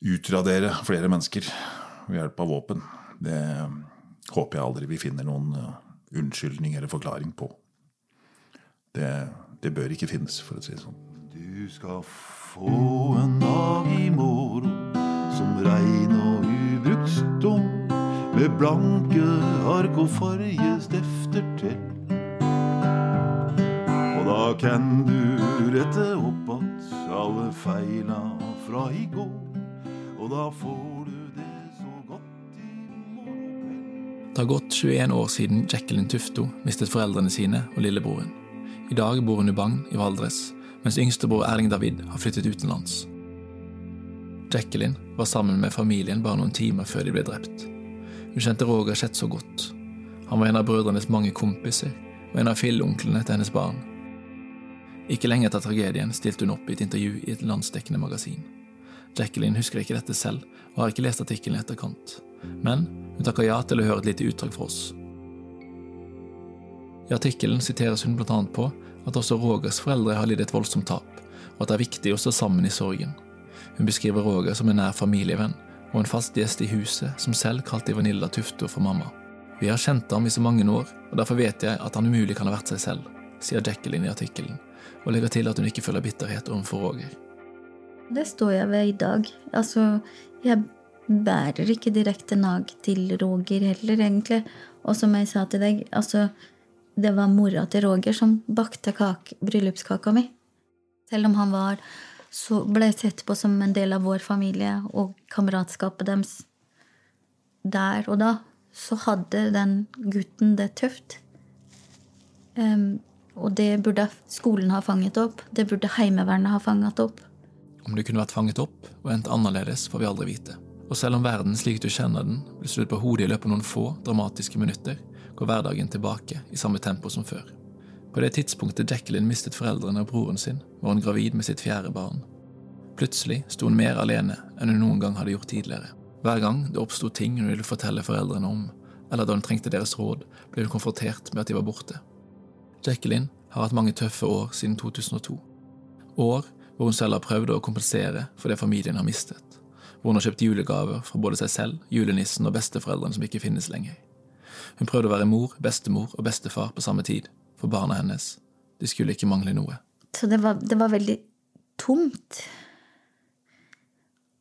utradere 0.03 0.75
flere 0.85 1.09
mennesker 1.09 1.47
ved 2.11 2.19
hjelp 2.21 2.45
av 2.45 2.53
våpen. 2.53 2.85
Det 3.23 3.41
håper 4.35 4.59
jeg 4.59 4.67
aldri 4.67 4.89
vi 4.91 5.01
finner 5.01 5.27
noen 5.27 5.55
eh, 5.59 5.73
unnskyldning 6.19 6.77
eller 6.77 6.91
forklaring 6.93 7.33
på. 7.37 7.49
Det, 8.93 9.13
det 9.63 9.73
bør 9.75 9.95
ikke 9.95 10.11
finnes, 10.11 10.41
for 10.45 10.61
å 10.61 10.65
si 10.65 10.75
det 10.75 10.83
sånn. 10.83 10.99
Du 11.33 11.69
skal 11.73 12.03
få 12.05 13.17
en 13.23 13.39
dag 13.41 13.89
i 13.97 14.11
morgen 14.13 14.93
som 15.33 15.57
rein 15.65 16.13
og 16.13 16.45
ubrukt 16.45 17.09
stum 17.15 17.65
med 18.33 18.53
blanke 18.61 19.25
ark 19.73 19.97
og 20.01 20.11
fargestifter 20.19 21.47
til. 21.61 21.79
Og 24.19 24.29
da 24.29 24.43
kan 24.61 25.03
du 25.09 25.73
rette 25.73 26.15
opp 26.17 26.51
att 26.51 26.93
alle 27.11 27.53
feila 27.53 28.39
fra 28.67 28.93
i 28.93 29.09
går, 29.15 29.41
og 30.19 30.31
da 30.31 30.51
får 30.51 30.92
Det 34.33 34.41
har 34.41 34.45
gått 34.45 34.73
21 34.73 35.13
år 35.13 35.27
siden 35.29 35.67
Jacqueline 35.69 36.09
Tufto 36.09 36.47
mistet 36.65 36.89
foreldrene 36.89 37.29
sine 37.31 37.67
og 37.75 37.83
lillebroren. 37.85 38.31
I 38.91 38.97
dag 38.97 39.19
bor 39.27 39.43
hun 39.43 39.53
i 39.53 39.53
Bagn 39.53 39.83
i 39.93 39.99
Valdres, 40.01 40.55
mens 40.81 40.97
yngstebror 40.99 41.45
Erling 41.45 41.69
David 41.69 42.01
har 42.09 42.21
flyttet 42.21 42.49
utenlands. 42.49 43.03
Jacqueline 44.53 44.97
var 45.19 45.29
sammen 45.29 45.61
med 45.61 45.75
familien 45.77 46.25
bare 46.25 46.41
noen 46.41 46.55
timer 46.57 46.89
før 46.89 47.05
de 47.05 47.13
ble 47.13 47.27
drept. 47.29 47.67
Hun 48.33 48.41
kjente 48.41 48.65
Roger 48.65 48.97
Schett 48.97 49.21
så 49.21 49.29
godt. 49.29 49.69
Han 50.33 50.41
var 50.41 50.49
en 50.49 50.63
av 50.63 50.65
brødrenes 50.65 51.11
mange 51.13 51.37
kompiser, 51.37 51.93
og 52.33 52.41
en 52.41 52.55
av 52.55 52.57
filleonklene 52.57 53.21
til 53.21 53.37
hennes 53.37 53.53
barn. 53.53 53.85
Ikke 55.13 55.29
lenge 55.29 55.53
etter 55.53 55.61
tragedien 55.61 56.17
stilte 56.17 56.47
hun 56.47 56.57
opp 56.57 56.73
i 56.73 56.79
et 56.79 56.87
intervju 56.89 57.21
i 57.21 57.37
et 57.37 57.45
landsdekkende 57.45 58.01
magasin. 58.01 58.41
Jacqueline 59.13 59.61
husker 59.61 59.85
ikke 59.85 60.01
dette 60.01 60.17
selv, 60.17 60.49
og 60.73 60.87
har 60.87 60.97
ikke 60.97 61.05
lest 61.05 61.21
artikkelen 61.21 61.61
i 61.61 61.67
etterkant, 61.67 62.23
men 62.63 62.87
hun 63.17 63.25
takker 63.27 63.47
ja 63.47 63.61
til 63.63 63.83
å 63.83 63.87
høre 63.87 64.03
et 64.03 64.13
lite 64.13 64.29
utdrag 64.31 64.53
fra 64.55 64.67
oss. 64.67 64.93
I 67.11 67.15
artikkelen 67.15 67.61
siteres 67.61 68.05
hun 68.07 68.17
annet 68.19 68.53
på 68.55 68.71
at 69.07 69.17
også 69.19 69.37
Rogers 69.37 69.81
foreldre 69.83 70.15
har 70.17 70.29
lidd 70.31 70.41
et 70.41 70.55
voldsomt 70.55 70.87
tap, 70.89 71.09
og 71.57 71.65
at 71.65 71.69
det 71.69 71.77
er 71.77 71.85
viktig 71.85 72.15
å 72.15 72.21
stå 72.21 72.33
sammen 72.33 72.67
i 72.67 72.73
sorgen. 72.73 73.13
Hun 73.77 73.89
beskriver 73.89 74.23
Roger 74.23 74.55
som 74.55 74.71
en 74.71 74.79
nær 74.81 74.95
familievenn 74.97 75.55
og 75.93 76.01
en 76.01 76.09
fast 76.09 76.37
gjest 76.37 76.63
i 76.65 76.71
huset, 76.71 77.13
som 77.21 77.35
selv 77.37 77.67
kalte 77.69 77.95
Vanilla 77.95 78.29
Tufto 78.33 78.69
for 78.69 78.85
mamma. 78.85 79.11
Vi 79.61 79.69
har 79.69 79.79
kjent 79.79 80.11
ham 80.11 80.27
i 80.27 80.33
så 80.33 80.41
mange 80.41 80.65
år, 80.65 80.89
og 81.11 81.19
derfor 81.21 81.39
vet 81.39 81.63
jeg 81.63 81.79
at 81.79 81.95
han 81.99 82.09
umulig 82.09 82.37
kan 82.39 82.49
ha 82.49 82.55
vært 82.55 82.73
seg 82.73 82.81
selv, 82.83 83.11
sier 83.45 83.63
Jacqueline 83.63 84.09
i 84.09 84.13
artikkelen, 84.13 84.57
og 85.05 85.13
legger 85.13 85.37
til 85.37 85.51
at 85.51 85.59
hun 85.59 85.69
ikke 85.69 85.85
føler 85.85 86.03
bitterhet 86.03 86.49
overfor 86.49 86.89
Roger. 86.89 87.13
Det 88.13 88.25
står 88.29 88.57
jeg 88.57 88.71
ved 88.73 88.89
i 88.89 88.97
dag. 88.99 89.29
Altså, 89.53 89.85
jeg 90.45 90.65
bærer 91.09 91.71
ikke 91.75 91.93
direkte 91.95 92.39
nag 92.39 92.71
til 92.85 93.17
Roger 93.21 93.67
heller, 93.73 93.99
egentlig. 93.99 94.43
Og 94.85 94.97
som 94.99 95.15
jeg 95.19 95.29
sa 95.31 95.45
til 95.51 95.63
deg, 95.63 95.83
altså, 95.93 96.29
det 96.95 97.13
var 97.17 97.31
mora 97.33 97.67
til 97.71 97.87
Roger 97.87 98.17
som 98.17 98.41
bakte 98.47 98.95
kake, 98.97 99.39
bryllupskaka 99.43 100.15
mi. 100.15 100.29
Selv 101.11 101.29
om 101.29 101.37
han 101.37 101.53
var 101.53 101.83
så 102.33 102.63
ble 102.65 102.89
sett 102.97 103.27
på 103.29 103.35
som 103.37 103.59
en 103.61 103.75
del 103.77 103.93
av 103.93 104.07
vår 104.09 104.23
familie 104.25 104.79
og 104.97 105.13
kameratskapet 105.35 106.09
deres 106.09 106.39
der 107.63 108.09
og 108.09 108.19
da, 108.23 108.31
så 108.73 108.97
hadde 109.05 109.51
den 109.55 109.75
gutten 110.01 110.57
det 110.57 110.73
tøft. 110.81 111.19
Um, 112.57 113.05
og 113.37 113.53
det 113.61 113.83
burde 113.85 114.09
skolen 114.33 114.73
ha 114.73 114.81
fanget 114.85 115.21
opp. 115.21 115.45
Det 115.53 115.69
burde 115.71 115.93
Heimevernet 115.99 116.53
ha 116.53 116.59
fanget 116.61 117.01
opp. 117.05 117.21
Om 117.85 117.97
det 117.97 118.09
kunne 118.09 118.25
vært 118.25 118.35
fanget 118.35 118.61
opp 118.63 118.91
og 119.03 119.13
endt 119.13 119.31
annerledes, 119.33 119.87
får 119.93 120.03
vi 120.03 120.09
aldri 120.09 120.33
vite. 120.33 120.59
Og 120.93 120.97
selv 120.99 121.17
om 121.17 121.23
verden 121.25 121.55
slik 121.57 121.79
du 121.81 121.87
kjenner 121.89 122.27
den, 122.27 122.43
blir 122.61 122.69
slutt 122.69 122.91
på 122.91 122.99
hodet 123.01 123.25
i 123.25 123.31
løpet 123.31 123.49
av 123.49 123.53
noen 123.55 123.65
få 123.65 123.87
dramatiske 124.05 124.59
minutter, 124.61 124.99
går 125.39 125.49
hverdagen 125.49 125.89
tilbake 125.89 126.43
i 126.53 126.59
samme 126.61 126.83
tempo 126.85 127.09
som 127.09 127.25
før. 127.25 127.47
På 128.13 128.21
det 128.21 128.35
tidspunktet 128.37 128.93
Jacqueline 128.93 129.25
mistet 129.25 129.57
foreldrene 129.57 130.03
og 130.05 130.11
broren 130.11 130.37
sin, 130.37 130.59
var 130.83 130.93
hun 130.93 131.01
gravid 131.01 131.39
med 131.39 131.47
sitt 131.49 131.63
fjerde 131.65 131.89
barn. 131.95 132.21
Plutselig 133.01 133.39
sto 133.55 133.71
hun 133.71 133.79
mer 133.79 133.97
alene 134.03 134.37
enn 134.61 134.75
hun 134.75 134.83
noen 134.83 135.01
gang 135.01 135.17
hadde 135.17 135.33
gjort 135.33 135.49
tidligere. 135.55 135.95
Hver 136.27 136.43
gang 136.45 136.61
det 136.75 136.83
oppsto 136.83 137.09
ting 137.09 137.41
hun 137.41 137.49
ville 137.49 137.65
fortelle 137.65 138.05
foreldrene 138.05 138.53
om, 138.53 138.67
eller 139.09 139.25
da 139.25 139.33
hun 139.33 139.47
trengte 139.47 139.73
deres 139.73 139.97
råd, 139.97 140.27
ble 140.53 140.67
hun 140.67 140.75
konfrontert 140.77 141.33
med 141.33 141.47
at 141.47 141.49
de 141.49 141.57
var 141.57 141.65
borte. 141.71 142.03
Jacqueline 142.85 143.33
har 143.57 143.65
hatt 143.65 143.79
mange 143.81 143.97
tøffe 143.97 144.29
år 144.29 144.53
siden 144.53 144.77
2002. 144.77 145.41
År 146.21 146.53
hvor 146.77 146.93
hun 146.93 147.01
selv 147.01 147.17
har 147.17 147.25
prøvd 147.25 147.57
å 147.57 147.63
kompensere 147.65 148.29
for 148.37 148.53
det 148.53 148.61
familien 148.61 149.01
har 149.01 149.09
mistet. 149.09 149.52
Hvor 150.03 150.11
hun 150.11 150.19
har 150.19 150.27
kjøpt 150.27 150.43
julegaver 150.43 151.03
fra 151.07 151.19
både 151.23 151.39
seg 151.39 151.51
selv, 151.53 151.79
julenissen 151.95 152.47
og 152.49 152.57
besteforeldrene 152.57 153.15
som 153.15 153.23
ikke 153.23 153.41
finnes 153.43 153.69
lenger. 153.71 153.95
Hun 154.81 154.89
prøvde 154.91 155.07
å 155.07 155.13
være 155.15 155.29
mor, 155.31 155.55
bestemor 155.63 156.11
og 156.19 156.25
bestefar 156.27 156.73
på 156.75 156.83
samme 156.83 157.05
tid, 157.07 157.29
for 157.61 157.71
barna 157.71 158.01
hennes. 158.01 158.37
De 158.83 158.91
skulle 158.91 159.15
ikke 159.15 159.29
mangle 159.31 159.55
noe. 159.55 159.79
Så 160.17 160.27
det 160.27 160.41
var, 160.43 160.59
det 160.59 160.79
var 160.81 160.91
veldig 160.93 161.19
tomt. 161.81 162.43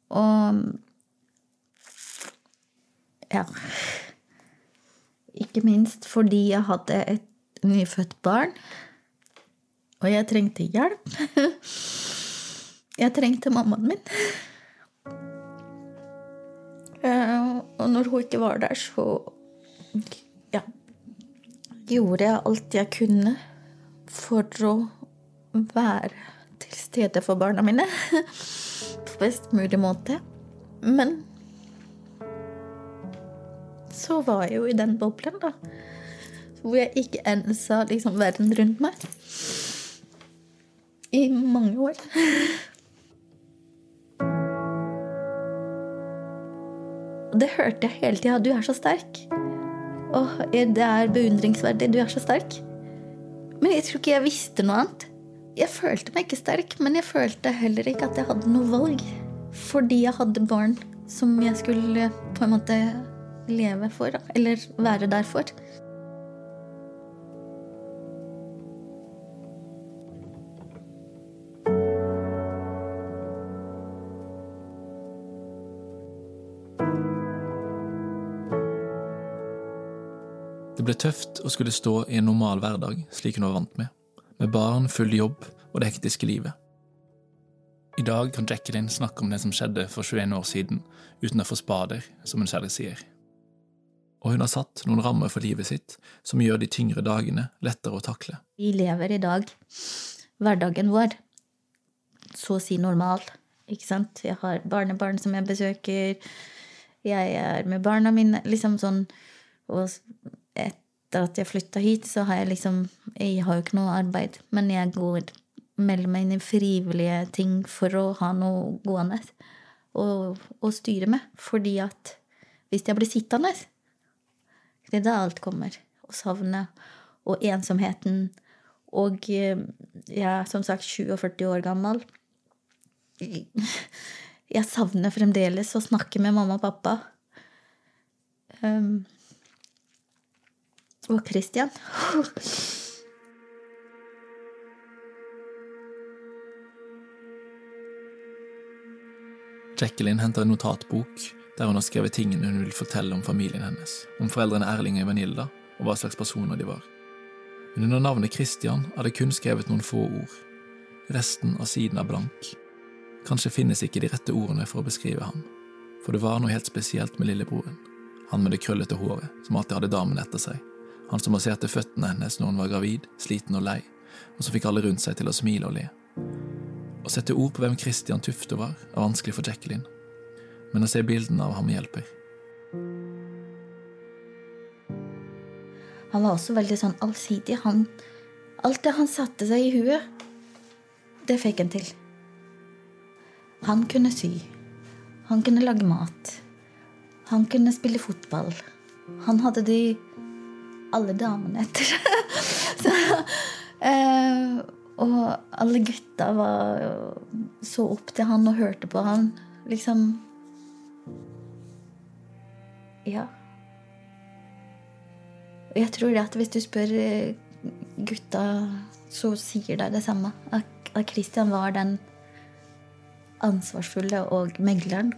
Og 0.10 0.63
Ja. 3.32 3.45
Ikke 5.41 5.62
minst 5.63 6.04
fordi 6.10 6.50
jeg 6.50 6.65
hadde 6.67 6.97
et 7.08 7.62
nyfødt 7.63 8.17
barn. 8.26 8.52
Og 10.02 10.10
jeg 10.12 10.28
trengte 10.28 10.65
hjelp. 10.65 11.06
Jeg 13.02 13.13
trengte 13.15 13.50
mammaen 13.50 13.86
min. 13.88 14.02
Og 17.82 17.89
når 17.89 18.10
hun 18.12 18.26
ikke 18.26 18.39
var 18.41 18.62
der, 18.62 18.78
så 18.78 19.06
ja, 20.54 20.62
gjorde 21.89 22.28
jeg 22.28 22.41
alt 22.46 22.78
jeg 22.78 22.89
kunne 22.94 23.36
for 24.12 24.67
å 24.67 24.76
være 25.52 26.13
til 26.62 26.78
stede 26.78 27.24
for 27.26 27.39
barna 27.41 27.63
mine 27.65 27.88
på 29.08 29.20
best 29.20 29.50
mulig 29.56 29.80
måte. 29.82 30.20
Men 30.82 31.22
så 33.94 34.22
var 34.26 34.46
jeg 34.48 34.60
jo 34.60 34.67
i 34.70 34.78
den 34.78 34.98
boblen, 35.02 35.38
da. 35.41 35.54
Hvor 36.62 36.78
jeg 36.78 36.94
ikke 37.02 37.26
ensa 37.26 37.84
liksom 37.89 38.20
verden 38.22 38.54
rundt 38.58 38.82
meg. 38.84 39.08
I 41.12 41.28
mange 41.34 41.89
år. 41.89 41.98
Og 47.32 47.40
det 47.40 47.54
hørte 47.56 47.88
jeg 47.88 48.00
hele 48.02 48.19
tida. 48.19 48.40
Du 48.44 48.52
er 48.54 48.65
så 48.65 48.75
sterk. 48.75 49.23
Åh, 50.15 50.42
det 50.52 50.84
er 50.84 51.12
beundringsverdig. 51.13 51.94
Du 51.94 52.00
er 52.04 52.12
så 52.12 52.19
sterk. 52.23 52.60
Men 53.62 53.75
jeg 53.75 53.88
tror 53.88 54.02
ikke 54.02 54.15
jeg 54.15 54.25
visste 54.25 54.65
noe 54.67 54.84
annet. 54.84 55.08
Jeg 55.60 55.71
følte 55.71 56.13
meg 56.15 56.25
ikke 56.25 56.40
sterk, 56.40 56.77
men 56.79 56.96
jeg 56.96 57.06
følte 57.08 57.52
heller 57.54 57.88
ikke 57.88 58.08
at 58.08 58.19
jeg 58.19 58.27
hadde 58.27 58.52
noe 58.52 58.67
valg. 58.71 59.04
Fordi 59.67 60.04
jeg 60.06 60.15
hadde 60.15 60.44
barn 60.48 60.77
som 61.12 61.34
jeg 61.44 61.58
skulle 61.60 62.08
på 62.38 62.46
en 62.46 62.54
måte 62.54 62.77
leve 63.52 63.90
for, 63.92 64.15
eller 64.36 64.60
være 64.79 65.10
der 65.12 65.27
for. 65.27 65.48
Ble 80.92 81.00
tøft 81.00 81.39
å 81.46 81.50
skulle 81.52 81.71
stå 81.71 82.02
i 82.12 82.17
en 82.19 82.25
normal 82.27 82.60
hverdag, 82.60 83.06
slik 83.15 83.37
hun 83.39 83.46
var 83.48 83.62
vant 83.62 83.77
med, 83.79 83.87
med 84.42 84.52
barn, 84.52 84.89
full 84.92 85.13
jobb 85.15 85.46
og 85.71 85.77
det 85.79 85.87
hektiske 85.87 86.27
livet. 86.27 86.52
I 88.00 88.04
dag 88.08 88.31
kan 88.35 88.48
Jacqueline 88.48 88.92
snakke 88.92 89.23
om 89.23 89.31
det 89.31 89.39
som 89.44 89.54
skjedde 89.56 89.85
for 89.92 90.04
21 90.04 90.35
år 90.35 90.44
siden, 90.48 90.81
uten 91.23 91.44
å 91.44 91.48
få 91.48 91.56
spader, 91.60 92.04
som 92.27 92.44
hun 92.44 92.50
selv 92.52 92.71
sier. 92.73 93.00
og 94.21 94.35
hun 94.35 94.44
har 94.44 94.52
satt 94.52 94.83
noen 94.85 95.02
rammer 95.02 95.31
for 95.33 95.42
livet 95.42 95.65
sitt 95.65 95.96
som 96.27 96.42
gjør 96.44 96.60
de 96.62 96.67
tyngre 96.69 97.02
dagene 97.02 97.48
lettere 97.65 97.98
å 97.98 98.04
takle. 98.06 98.35
Vi 98.54 98.69
lever 98.75 99.15
i 99.15 99.21
dag 99.21 99.48
hverdagen 100.37 100.92
vår 100.92 101.15
så 102.35 102.60
å 102.60 102.62
si 102.62 102.77
normal, 102.77 103.23
ikke 103.71 103.87
sant? 103.87 104.21
Jeg 104.27 104.37
har 104.44 104.62
barnebarn 104.67 105.17
som 105.17 105.33
jeg 105.33 105.48
besøker, 105.48 106.29
jeg 107.08 107.33
er 107.33 107.65
med 107.65 107.81
barna 107.81 108.12
mine, 108.12 108.44
liksom 108.46 108.77
sånn 108.77 109.06
Og 109.71 109.87
etter 111.12 111.27
at 111.27 111.39
jeg 111.41 111.49
flytta 111.49 111.81
hit, 111.83 112.05
så 112.07 112.23
har 112.23 112.39
jeg 112.39 112.53
liksom 112.53 112.85
Jeg 113.19 113.43
har 113.43 113.57
jo 113.57 113.63
ikke 113.65 113.75
noe 113.75 113.91
arbeid, 113.99 114.39
men 114.55 114.69
jeg 114.71 114.93
går 114.95 115.27
melder 115.81 116.07
meg 116.07 116.23
inn 116.23 116.37
i 116.37 116.39
frivillige 116.39 117.25
ting 117.35 117.53
for 117.67 117.91
å 117.97 118.03
ha 118.21 118.31
noe 118.37 118.77
gående 118.85 119.19
å, 119.97 120.71
styre 120.71 121.09
med. 121.12 121.19
Fordi 121.35 121.79
at 121.83 122.15
hvis 122.71 122.85
jeg 122.87 122.95
blir 122.95 123.09
sittende, 123.09 123.51
det 124.87 125.01
er 125.01 125.05
da 125.09 125.17
alt 125.25 125.41
kommer. 125.43 125.75
Og 126.07 126.15
savnet 126.15 126.71
og 127.27 127.43
ensomheten. 127.43 128.29
Og 128.95 129.27
jeg 129.27 129.67
er 130.07 130.47
som 130.47 130.63
sagt 130.63 130.87
47 130.87 131.43
år 131.49 131.65
gammel. 131.65 132.03
Jeg 133.19 134.67
savner 134.67 135.13
fremdeles 135.13 135.75
å 135.75 135.83
snakke 135.83 136.21
med 136.23 136.35
mamma 136.35 136.59
og 136.59 136.63
pappa. 136.63 136.97
Um, 138.62 139.03
og 141.10 141.27
Christian. 141.27 141.69
Jacqueline 149.81 150.21
henter 150.21 150.41
en 150.41 150.52
notatbok 150.54 151.31
der 151.58 151.67
hun 151.67 151.75
har 151.75 151.83
skrevet 151.85 152.13
tingene 152.13 152.47
hun 152.47 152.62
vil 152.63 152.73
fortelle 152.73 153.15
om 153.15 153.23
familien 153.25 153.63
hennes, 153.65 154.06
om 154.21 154.29
foreldrene 154.29 154.65
Erling 154.69 155.02
og 155.02 155.10
Vanilla, 155.10 155.47
og 155.79 155.87
hva 155.87 155.97
slags 155.97 156.17
personer 156.17 156.58
de 156.58 156.65
var. 156.69 156.81
Men 157.75 157.89
under 157.89 157.99
navnet 157.99 158.33
Christian 158.33 158.85
er 158.95 159.06
det 159.06 159.15
kun 159.17 159.33
skrevet 159.33 159.69
noen 159.69 159.83
få 159.83 160.06
ord. 160.06 160.37
Resten 161.12 161.58
av 161.60 161.67
siden 161.69 161.99
er 161.99 162.08
blank. 162.08 162.54
Kanskje 163.27 163.54
finnes 163.54 163.83
ikke 163.83 164.02
de 164.02 164.10
rette 164.13 164.33
ordene 164.33 164.65
for 164.69 164.81
å 164.81 164.87
beskrive 164.87 165.25
ham, 165.27 165.43
for 166.06 166.15
det 166.15 166.23
var 166.23 166.39
noe 166.41 166.54
helt 166.54 166.69
spesielt 166.69 167.19
med 167.19 167.29
lillebroren. 167.29 167.77
Han 168.31 168.45
med 168.45 168.56
det 168.56 168.62
krøllete 168.63 168.95
håret, 168.95 169.27
som 169.45 169.60
alltid 169.60 169.81
hadde 169.81 169.91
damen 169.91 170.21
etter 170.21 170.41
seg. 170.41 170.62
Han 171.12 171.19
som 171.19 171.35
masserte 171.35 171.67
føttene 171.67 172.13
hennes 172.13 172.39
når 172.39 172.53
hun 172.53 172.62
var 172.63 172.71
gravid, 172.71 173.07
sliten 173.19 173.57
og 173.59 173.65
lei, 173.67 173.79
og 174.37 174.45
som 174.45 174.55
fikk 174.55 174.69
alle 174.69 174.83
rundt 174.85 175.03
seg 175.03 175.17
til 175.19 175.27
å 175.27 175.35
smile 175.35 175.67
og 175.67 175.75
le. 175.75 175.87
Å 177.01 177.12
sette 177.12 177.35
ord 177.35 177.51
på 177.55 177.65
hvem 177.65 177.75
Christian 177.79 178.23
Tufte 178.23 178.55
var, 178.59 178.77
er 178.93 179.03
vanskelig 179.03 179.35
for 179.35 179.47
Jacqueline, 179.47 179.83
men 180.71 180.85
å 180.85 180.89
se 180.89 181.03
bildene 181.03 181.43
av 181.43 181.57
ham 181.57 181.71
hjelper. 181.71 182.05
Han 186.12 186.25
var 186.25 186.35
også 186.35 186.55
veldig 186.55 186.77
sånn 186.79 186.95
allsidig. 187.03 187.57
Han, 187.63 187.85
alt 188.67 188.81
det 188.83 188.95
han 188.97 189.07
satte 189.07 189.47
seg 189.47 189.63
i 189.63 189.73
huet, 189.79 190.23
det 191.27 191.37
fikk 191.39 191.63
han 191.63 191.71
til. 191.71 191.85
Han 193.67 193.85
kunne 193.91 194.12
sy. 194.13 194.33
Han 195.29 195.43
kunne 195.45 195.63
lage 195.63 195.87
mat. 195.87 196.35
Han 197.31 197.45
kunne 197.47 197.71
spille 197.75 198.01
fotball. 198.01 198.51
Han 199.27 199.39
hadde 199.43 199.63
de 199.67 199.81
alle 200.96 201.15
damene 201.17 201.63
etter 201.63 201.87
seg. 202.83 203.33
eh, 203.87 204.62
og 205.02 205.19
alle 205.63 205.81
gutta 205.87 206.27
var, 206.37 206.83
så 207.65 207.87
opp 207.96 208.12
til 208.13 208.27
han 208.29 208.48
og 208.50 208.60
hørte 208.60 208.89
på 208.92 209.02
han. 209.06 209.31
Liksom 209.69 210.12
Ja. 213.08 213.25
Og 215.71 215.77
jeg 215.79 215.92
tror 215.96 216.12
det 216.12 216.21
at 216.21 216.35
hvis 216.37 216.52
du 216.54 216.60
spør 216.62 216.92
eh, 217.00 217.33
gutta, 218.06 218.44
så 219.10 219.31
sier 219.39 219.79
de 219.79 219.87
det 219.94 220.04
samme. 220.04 220.33
At 220.52 220.92
Christian 221.10 221.50
var 221.54 221.71
den 221.73 221.96
ansvarsfulle 223.42 224.25
og 224.35 224.60
megleren. 224.60 225.13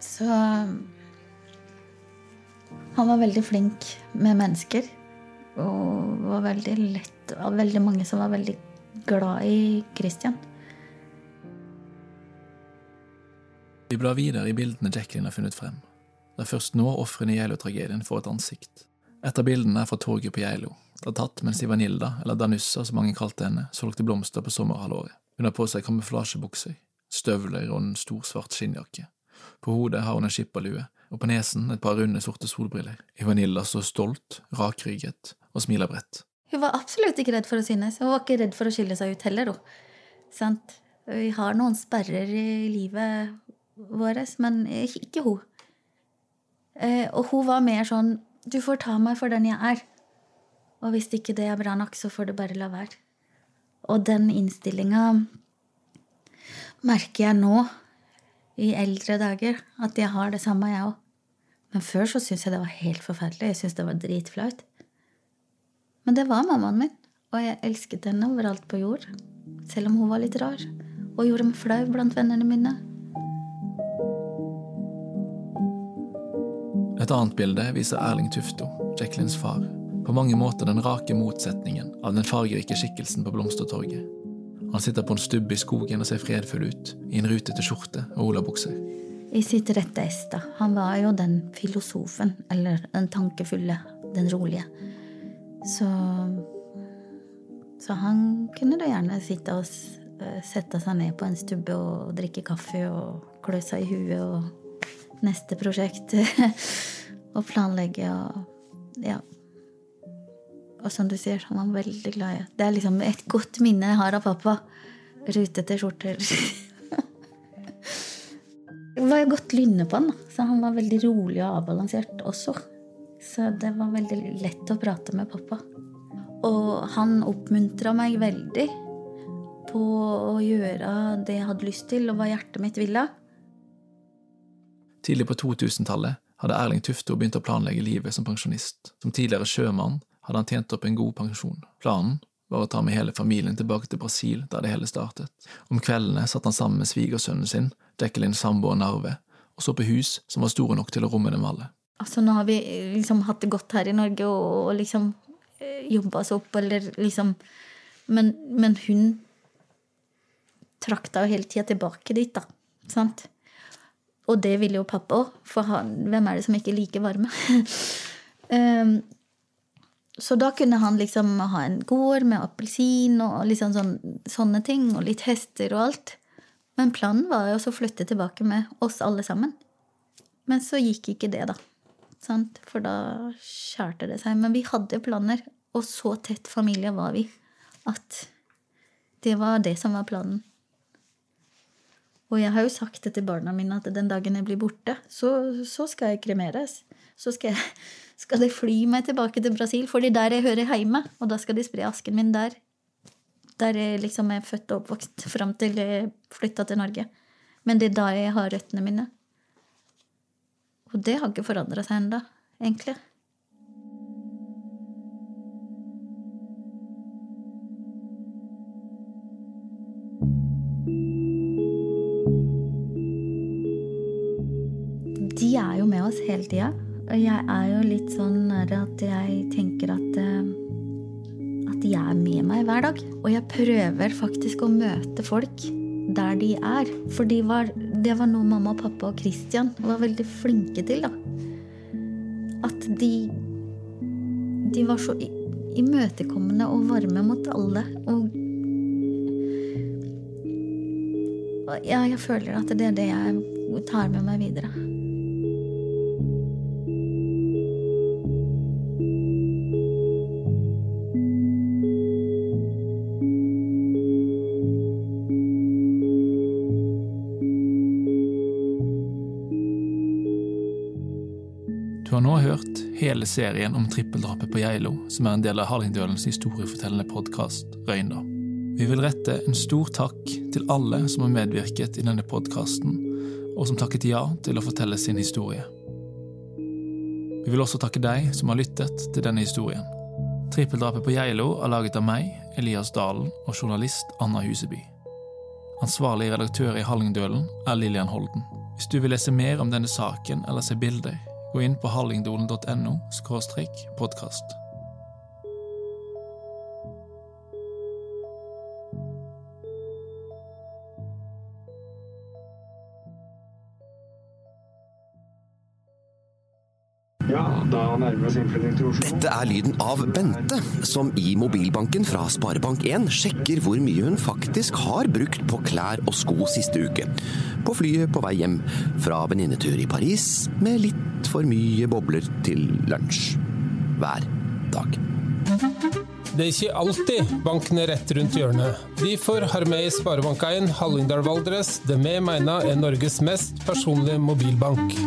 Så 0.00 0.24
han 2.96 3.10
var 3.10 3.20
veldig 3.20 3.42
flink 3.44 3.90
med 4.14 4.38
mennesker. 4.38 4.86
Og 5.58 6.20
var 6.30 6.44
veldig 6.44 6.76
lett 6.78 7.16
Det 7.28 7.38
var 7.38 7.56
veldig 7.58 7.80
mange 7.82 8.04
som 8.06 8.22
var 8.22 8.30
veldig 8.32 8.56
glad 9.06 9.44
i 9.46 9.84
Christian. 9.94 10.34
Vi 13.90 13.96
blar 13.98 14.14
videre 14.14 14.48
i 14.48 14.54
bildene 14.54 14.90
Jacqueline 14.94 15.26
har 15.26 15.34
funnet 15.34 15.54
frem. 15.54 15.78
Det 16.36 16.44
er 16.44 16.50
først 16.50 16.76
nå 16.78 16.86
ofrene 17.02 17.34
i 17.34 17.38
Geilo-tragedien 17.38 18.04
får 18.06 18.22
et 18.22 18.28
ansikt. 18.30 18.84
Et 19.26 19.38
av 19.38 19.46
bildene 19.46 19.82
er 19.82 19.88
fra 19.90 19.98
torget 20.00 20.34
på 20.34 20.42
Geilo. 20.42 20.76
Det 21.00 21.10
er 21.10 21.16
tatt 21.18 21.42
mens 21.46 21.62
Ivanilda, 21.62 22.12
eller 22.22 22.38
Danussa 22.38 22.84
som 22.86 23.00
mange 23.00 23.16
kalte 23.18 23.46
henne, 23.46 23.66
solgte 23.72 24.06
blomster 24.06 24.44
på 24.44 24.52
sommerhalvåret. 24.54 25.14
Hun 25.38 25.48
har 25.48 25.54
på 25.56 25.66
seg 25.70 25.84
kamuflasjebukser, 25.86 26.76
støvler 27.10 27.70
og 27.70 27.80
en 27.80 27.90
stor, 27.98 28.22
svart 28.26 28.54
skinnjakke. 28.56 29.06
På 29.64 29.74
hodet 29.74 30.04
har 30.06 30.18
hun 30.18 30.28
en 30.28 30.32
skipperlue, 30.32 30.86
og 31.10 31.20
på 31.20 31.30
nesen 31.30 31.70
et 31.74 31.82
par 31.82 31.98
runde, 31.98 32.22
sorte 32.22 32.48
solbriller. 32.48 33.00
Ivanilda 33.20 33.64
står 33.66 33.86
stolt, 33.90 34.40
rakrygget 34.56 35.34
og 35.54 35.64
smiler 35.64 35.90
bredt. 35.90 36.24
Hun 36.50 36.62
var 36.64 36.74
absolutt 36.74 37.18
ikke 37.20 37.34
redd 37.36 37.46
for 37.46 37.60
å 37.60 37.66
synes. 37.66 38.00
Hun 38.02 38.10
var 38.10 38.24
ikke 38.24 38.40
redd 38.40 38.56
for 38.56 38.66
å 38.66 38.74
skille 38.74 38.96
seg 38.98 39.14
ut 39.14 39.26
heller. 39.28 39.52
Hun. 39.52 40.56
Vi 41.10 41.30
har 41.36 41.56
noen 41.58 41.76
sperrer 41.78 42.30
i 42.30 42.68
livet 42.70 43.54
vårt, 43.90 44.34
men 44.42 44.64
ikke 44.66 45.24
hun. 45.26 45.40
Eh, 46.80 47.06
og 47.12 47.30
hun 47.32 47.46
var 47.48 47.64
mer 47.64 47.84
sånn 47.84 48.20
Du 48.48 48.56
får 48.64 48.78
ta 48.80 48.94
meg 48.96 49.18
for 49.20 49.28
den 49.28 49.44
jeg 49.44 49.58
er. 49.60 49.82
Og 50.80 50.94
hvis 50.94 51.10
ikke 51.12 51.34
det 51.36 51.44
er 51.50 51.58
bra 51.60 51.74
nok, 51.76 51.92
så 51.94 52.08
får 52.08 52.30
du 52.30 52.32
bare 52.38 52.56
la 52.56 52.70
være. 52.72 52.96
Og 53.92 54.06
den 54.08 54.30
innstillinga 54.32 55.02
merker 56.88 57.26
jeg 57.26 57.36
nå, 57.36 57.66
i 58.60 58.72
eldre 58.76 59.18
dager, 59.20 59.60
at 59.80 59.96
jeg 60.00 60.08
har 60.12 60.32
det 60.32 60.40
samme, 60.40 60.68
jeg 60.72 60.86
òg. 60.88 60.96
Men 61.72 61.84
før 61.84 62.08
så 62.08 62.20
syntes 62.20 62.46
jeg 62.46 62.54
det 62.54 62.62
var 62.64 62.74
helt 62.80 63.04
forferdelig. 63.04 63.52
Jeg 63.52 63.58
syntes 63.60 63.76
det 63.78 63.86
var 63.86 64.00
dritflaut. 64.00 64.64
Men 66.10 66.14
det 66.14 66.24
var 66.26 66.42
mammaen 66.42 66.74
min, 66.74 66.94
og 67.30 67.38
jeg 67.38 67.58
elsket 67.62 68.08
henne 68.08 68.26
overalt 68.32 68.64
på 68.66 68.80
jord. 68.80 69.04
Selv 69.70 69.92
om 69.92 70.00
hun 70.00 70.08
var 70.10 70.18
litt 70.18 70.34
rar 70.42 70.58
og 70.58 71.20
gjorde 71.22 71.44
meg 71.46 71.60
flau 71.60 71.84
blant 71.86 72.16
vennene 72.18 72.48
mine. 72.48 72.72
Et 76.98 77.14
annet 77.14 77.38
bilde 77.38 77.68
viser 77.78 78.02
Erling 78.02 78.26
Tufto, 78.34 78.66
Jacquelines 78.98 79.38
far. 79.38 79.62
På 80.02 80.18
mange 80.18 80.34
måter 80.34 80.66
den 80.66 80.82
rake 80.82 81.14
motsetningen 81.14 81.94
av 82.02 82.18
den 82.18 82.26
fargerike 82.26 82.74
skikkelsen 82.74 83.22
på 83.22 83.38
Blomstertorget. 83.38 84.02
Han 84.74 84.82
sitter 84.82 85.06
på 85.06 85.14
en 85.14 85.26
stubbe 85.30 85.54
i 85.54 85.62
skogen 85.62 86.02
og 86.02 86.10
ser 86.10 86.26
fredfull 86.26 86.66
ut, 86.72 86.96
i 87.06 87.22
en 87.22 87.30
rutete 87.30 87.62
skjorte 87.62 88.08
og 88.16 88.32
olabukser. 88.32 88.74
I 89.30 89.46
sitt 89.46 89.70
rette 89.78 90.10
ess, 90.10 90.24
da. 90.34 90.42
Han 90.58 90.74
var 90.74 90.98
jo 91.04 91.14
den 91.14 91.44
filosofen, 91.54 92.34
eller 92.50 92.82
den 92.90 93.06
tankefulle, 93.14 93.78
den 94.10 94.34
rolige. 94.34 94.66
Så 95.66 95.88
Så 97.80 97.96
han 97.96 98.48
kunne 98.56 98.78
da 98.80 98.88
gjerne 98.88 99.20
sitte 99.24 99.56
og 99.56 99.64
sette 100.44 100.80
seg 100.82 100.98
ned 100.98 101.14
på 101.16 101.24
en 101.24 101.36
stubbe 101.38 101.74
og 101.76 102.14
drikke 102.16 102.42
kaffe 102.44 102.82
og 102.90 103.40
klø 103.44 103.60
seg 103.64 103.86
i 103.86 103.88
huet 103.88 104.20
og 104.20 105.24
neste 105.24 105.56
prosjekt 105.60 106.12
og 107.36 107.46
planlegge 107.48 108.08
og 108.12 109.00
ja. 109.00 109.16
Og 110.80 110.92
som 110.92 111.08
du 111.08 111.16
sier, 111.20 111.42
han 111.48 111.60
var 111.60 111.84
veldig 111.84 112.12
glad 112.14 112.36
i 112.36 112.44
Det 112.56 112.66
er 112.66 112.74
liksom 112.76 113.00
et 113.04 113.24
godt 113.28 113.60
minne 113.64 113.92
jeg 113.92 114.00
har 114.00 114.16
av 114.16 114.24
pappa. 114.24 114.58
Rutete 115.28 115.76
skjorter. 115.80 116.16
det 118.96 119.08
var 119.08 119.20
jo 119.20 119.32
godt 119.34 119.56
lynne 119.56 119.84
på 119.88 120.00
han, 120.00 120.12
så 120.32 120.48
han 120.48 120.62
var 120.64 120.76
veldig 120.76 121.02
rolig 121.04 121.42
og 121.42 121.60
avbalansert 121.60 122.24
også. 122.24 122.56
Så 123.20 123.50
det 123.60 123.74
var 123.76 123.92
veldig 123.92 124.40
lett 124.40 124.70
å 124.72 124.78
prate 124.80 125.14
med 125.16 125.28
pappa. 125.30 125.60
Og 126.46 126.88
han 126.94 127.20
oppmuntra 127.26 127.92
meg 127.96 128.16
veldig 128.20 128.66
på 129.70 129.82
å 129.82 130.38
gjøre 130.42 130.92
det 131.26 131.36
jeg 131.36 131.46
hadde 131.46 131.68
lyst 131.68 131.88
til, 131.92 132.08
og 132.10 132.18
hva 132.18 132.30
hjertet 132.30 132.62
mitt 132.64 132.80
ville. 132.80 133.04
Tidlig 135.04 135.28
på 135.28 135.36
2000-tallet 135.44 136.20
hadde 136.40 136.56
Erling 136.56 136.80
Tufto 136.84 137.16
begynt 137.16 137.36
å 137.36 137.44
planlegge 137.44 137.84
livet 137.84 138.16
som 138.16 138.24
pensjonist. 138.24 138.94
Som 139.02 139.12
tidligere 139.12 139.48
sjømann 139.48 140.00
hadde 140.26 140.40
han 140.40 140.48
tjent 140.48 140.72
opp 140.76 140.86
en 140.88 140.96
god 140.96 141.14
pensjon. 141.20 141.60
Planen 141.82 142.18
var 142.50 142.64
å 142.64 142.70
ta 142.72 142.80
med 142.82 142.96
hele 142.96 143.12
familien 143.14 143.56
tilbake 143.56 143.86
til 143.86 144.00
Brasil, 144.00 144.46
der 144.50 144.64
det 144.64 144.72
hele 144.72 144.88
startet. 144.88 145.30
Om 145.70 145.78
kveldene 145.84 146.26
satt 146.28 146.48
han 146.48 146.56
sammen 146.56 146.80
med 146.80 146.90
svigersønnen 146.90 147.46
sin, 147.46 147.68
Jacqueline 148.00 148.34
samboer 148.34 148.80
Narve, 148.80 149.18
og 149.54 149.64
så 149.64 149.76
på 149.76 149.86
hus 149.86 150.18
som 150.26 150.42
var 150.42 150.50
store 150.50 150.78
nok 150.80 150.90
til 150.90 151.04
å 151.06 151.12
romme 151.12 151.30
dem 151.30 151.44
alle. 151.46 151.68
Altså, 152.00 152.22
nå 152.24 152.32
har 152.32 152.46
vi 152.48 152.56
liksom 152.94 153.24
hatt 153.26 153.42
det 153.42 153.50
godt 153.52 153.76
her 153.76 153.90
i 153.90 153.96
Norge 153.96 154.24
og, 154.24 154.70
og 154.70 154.78
liksom 154.78 155.10
jobba 155.90 156.22
oss 156.22 156.32
opp, 156.32 156.54
eller 156.56 156.92
liksom 156.96 157.34
Men, 158.10 158.32
men 158.50 158.74
hun 158.88 159.20
trakta 160.82 161.22
jo 161.22 161.30
hele 161.30 161.46
tida 161.46 161.62
tilbake 161.68 162.14
dit, 162.16 162.32
da. 162.34 162.42
Sant? 162.90 163.28
Og 164.26 164.40
det 164.42 164.56
ville 164.58 164.80
jo 164.80 164.88
pappa 164.88 165.20
òg, 165.20 165.36
for 165.46 165.68
han, 165.68 165.92
hvem 166.10 166.26
er 166.26 166.38
det 166.38 166.46
som 166.48 166.56
ikke 166.56 166.74
liker 166.74 167.04
varme? 167.04 167.30
Um, 168.50 168.96
så 170.26 170.34
da 170.40 170.50
kunne 170.58 170.80
han 170.82 170.98
liksom 170.98 171.36
ha 171.52 171.62
en 171.68 171.78
gård 171.86 172.26
med 172.26 172.42
appelsin 172.42 173.20
og 173.22 173.44
liksom 173.52 173.76
sånn, 173.76 173.94
sånne 174.26 174.64
ting, 174.66 174.90
og 174.96 175.06
litt 175.06 175.22
hester 175.28 175.76
og 175.76 175.84
alt. 175.84 176.16
Men 176.80 176.90
planen 176.96 177.28
var 177.30 177.52
jo 177.52 177.62
å 177.62 177.76
flytte 177.76 178.08
tilbake 178.10 178.42
med 178.42 178.70
oss 178.82 178.98
alle 179.06 179.22
sammen. 179.22 179.54
Men 180.50 180.64
så 180.64 180.80
gikk 180.82 181.12
ikke 181.14 181.30
det, 181.30 181.46
da. 181.52 181.60
Sant? 182.20 182.60
For 182.68 182.84
da 182.84 183.32
skjærte 183.40 184.08
det 184.10 184.20
seg. 184.22 184.36
Men 184.40 184.54
vi 184.56 184.64
hadde 184.66 185.00
planer, 185.04 185.42
og 185.76 185.86
så 185.86 186.16
tett 186.20 186.50
familie 186.50 186.92
var 186.92 187.14
vi 187.16 187.24
at 187.88 188.24
det 189.24 189.36
var 189.40 189.60
det 189.64 189.76
som 189.80 189.94
var 189.96 190.06
planen. 190.08 190.42
Og 192.30 192.38
jeg 192.38 192.52
har 192.54 192.64
jo 192.64 192.72
sagt 192.72 193.02
det 193.04 193.14
til 193.16 193.26
barna 193.26 193.52
mine 193.54 193.80
at 193.80 193.88
den 193.90 194.08
dagen 194.10 194.36
jeg 194.38 194.46
blir 194.46 194.58
borte, 194.60 194.94
så, 195.10 195.30
så 195.66 195.88
skal 195.90 196.14
jeg 196.14 196.22
kremeres. 196.26 196.82
Så 197.18 197.34
skal, 197.34 197.56
jeg, 197.56 197.72
skal 198.20 198.44
de 198.44 198.50
fly 198.52 198.84
meg 198.90 199.08
tilbake 199.08 199.42
til 199.42 199.56
Brasil, 199.56 199.88
for 199.90 200.02
det 200.02 200.12
er 200.12 200.18
der 200.18 200.36
jeg 200.36 200.46
hører 200.46 200.76
hjemme. 200.76 201.02
Og 201.18 201.32
da 201.32 201.40
skal 201.42 201.58
de 201.58 201.66
spre 201.66 201.88
asken 201.88 202.16
min 202.16 202.30
der. 202.36 202.54
Der 203.60 203.76
jeg 203.76 204.00
liksom 204.04 204.30
er 204.32 204.46
født 204.46 204.70
og 204.70 204.84
oppvokst 204.84 205.26
fram 205.32 205.56
til 205.60 205.76
jeg 205.80 206.12
flytta 206.32 206.64
til 206.68 206.80
Norge. 206.80 207.08
Men 207.66 207.82
det 207.82 207.90
er 207.90 207.98
da 207.98 208.06
jeg 208.14 208.36
har 208.36 208.54
røttene 208.54 208.84
mine. 208.84 209.10
Og 210.90 211.04
det 211.06 211.20
har 211.20 211.30
ikke 211.30 211.46
forandra 211.46 211.84
seg 211.86 212.00
ennå, 212.00 212.18
egentlig. 212.62 212.96
De 225.40 225.54
er 225.56 225.76
jo 225.78 225.86
med 225.88 226.02
oss 226.04 226.18
hele 226.26 226.44
tida. 226.50 226.72
Og 227.10 227.18
jeg 227.18 227.42
er 227.42 227.66
jo 227.70 227.78
litt 227.86 228.10
sånn 228.14 228.50
at 228.54 229.02
jeg 229.02 229.44
tenker 229.54 229.94
at 229.94 230.18
at 231.70 231.78
de 231.82 231.94
er 231.96 232.14
med 232.18 232.44
meg 232.46 232.66
hver 232.68 232.82
dag. 232.84 232.98
Og 233.22 233.30
jeg 233.30 233.46
prøver 233.50 234.14
faktisk 234.18 234.66
å 234.66 234.70
møte 234.70 235.24
folk 235.26 235.70
der 236.16 236.36
de 236.40 236.54
er. 236.56 236.90
For 237.14 237.28
de 237.28 237.40
var, 237.46 237.70
det 238.04 238.16
var 238.18 238.28
noe 238.30 238.46
mamma, 238.46 238.74
pappa 238.78 239.10
og 239.10 239.20
Christian 239.20 239.72
var 239.84 240.00
veldig 240.02 240.26
flinke 240.40 240.84
til. 240.86 241.06
da. 241.06 241.12
At 242.66 242.90
de 243.00 243.30
De 244.70 244.84
var 244.86 245.00
så 245.02 245.16
imøtekommende 245.74 246.66
og 246.70 246.84
varme 246.88 247.22
mot 247.26 247.48
alle. 247.50 247.82
Og 248.06 248.28
ja, 251.86 252.04
jeg 252.06 252.18
føler 252.18 252.60
at 252.60 252.70
det 252.70 252.86
er 252.86 252.94
det 252.94 253.08
jeg 253.10 253.84
tar 253.90 254.08
med 254.12 254.22
meg 254.26 254.38
videre. 254.46 254.99
Du 272.10 272.16
har 272.16 272.20
nå 272.20 272.36
hørt 272.36 272.78
hele 272.98 273.26
serien 273.26 273.74
om 273.74 273.84
trippeldrapet 273.88 274.50
på 274.50 274.58
Geilo, 274.58 274.90
som 275.08 275.28
er 275.28 275.36
en 275.36 275.42
del 275.44 275.60
av 275.62 275.68
Hallingdølens 275.70 276.24
historiefortellende 276.26 277.04
podkast 277.06 277.76
Røyna. 277.86 278.24
Vi 278.80 278.88
vil 278.90 279.02
rette 279.04 279.36
en 279.46 279.54
stor 279.54 279.92
takk 279.94 280.32
til 280.50 280.66
alle 280.74 281.04
som 281.06 281.22
har 281.22 281.30
medvirket 281.36 282.00
i 282.02 282.06
denne 282.08 282.24
podkasten, 282.26 282.98
og 283.54 283.70
som 283.70 283.78
takket 283.78 284.08
ja 284.10 284.24
til 284.42 284.58
å 284.58 284.66
fortelle 284.66 284.98
sin 284.98 285.22
historie. 285.22 285.62
Vi 287.46 287.46
vil 287.46 287.62
også 287.62 287.78
takke 287.78 288.02
deg 288.02 288.34
som 288.34 288.50
har 288.50 288.58
lyttet 288.58 289.06
til 289.14 289.28
denne 289.30 289.46
historien. 289.46 289.86
Trippeldrapet 290.50 291.06
på 291.06 291.14
Geilo 291.14 291.60
er 291.62 291.70
laget 291.78 292.02
av 292.02 292.08
meg, 292.10 292.26
Elias 292.58 292.90
Dalen, 292.90 293.30
og 293.46 293.54
journalist 293.54 294.10
Anna 294.18 294.42
Huseby. 294.42 294.82
Ansvarlig 295.86 296.32
redaktør 296.34 296.74
i 296.74 296.82
Hallingdølen 296.90 297.46
er 297.70 297.78
Lillian 297.78 298.10
Holden. 298.10 298.42
Hvis 298.74 298.90
du 298.90 298.98
vil 298.98 299.14
lese 299.14 299.30
mer 299.30 299.62
om 299.62 299.70
denne 299.70 299.86
saken 299.86 300.42
eller 300.50 300.66
se 300.66 300.74
bilder, 300.74 301.14
gå 301.52 301.62
inn 301.62 301.76
på 301.76 301.88
hallingdolen.no 301.88 302.98
podkast. 303.98 304.44
Dette 318.98 319.30
er 319.30 319.46
lyden 319.46 319.76
av 319.82 320.00
Bente, 320.10 320.56
som 320.86 321.12
i 321.20 321.36
mobilbanken 321.38 322.02
fra 322.06 322.24
Sparebank1 322.32 323.06
sjekker 323.14 323.60
hvor 323.62 323.78
mye 323.82 324.02
hun 324.02 324.18
faktisk 324.18 324.78
har 324.82 325.10
brukt 325.12 325.44
på 325.50 325.60
klær 325.68 326.02
og 326.06 326.16
sko 326.16 326.48
siste 326.50 326.82
uke. 326.88 327.06
På 327.66 327.76
flyet 327.78 328.10
på 328.10 328.22
vei 328.24 328.34
hjem 328.40 328.58
fra 329.04 329.22
venninnetur 329.30 329.78
i 329.78 329.86
Paris 329.90 330.48
med 330.58 330.82
litt 330.88 331.30
for 331.30 331.46
mye 331.46 331.86
bobler 331.90 332.26
til 332.46 332.66
lunsj. 332.90 333.36
Hver 334.00 334.26
dag. 334.74 334.98
Det 336.30 336.46
er 336.46 336.50
ikke 336.50 336.80
alltid 336.82 337.32
banken 337.44 337.78
er 337.82 337.92
rett 337.92 338.10
rundt 338.16 338.36
hjørnet. 338.38 338.82
Derfor 338.98 339.46
har 339.52 339.66
vi 339.70 339.84
i 339.84 339.94
Sparebank1 339.94 340.70
Hallingdal 340.80 341.22
Valdres 341.26 341.76
det 341.86 341.98
vi 342.02 342.16
mener 342.22 342.66
er 342.70 342.78
Norges 342.78 343.20
mest 343.26 343.62
personlige 343.66 344.18
mobilbank. 344.22 344.98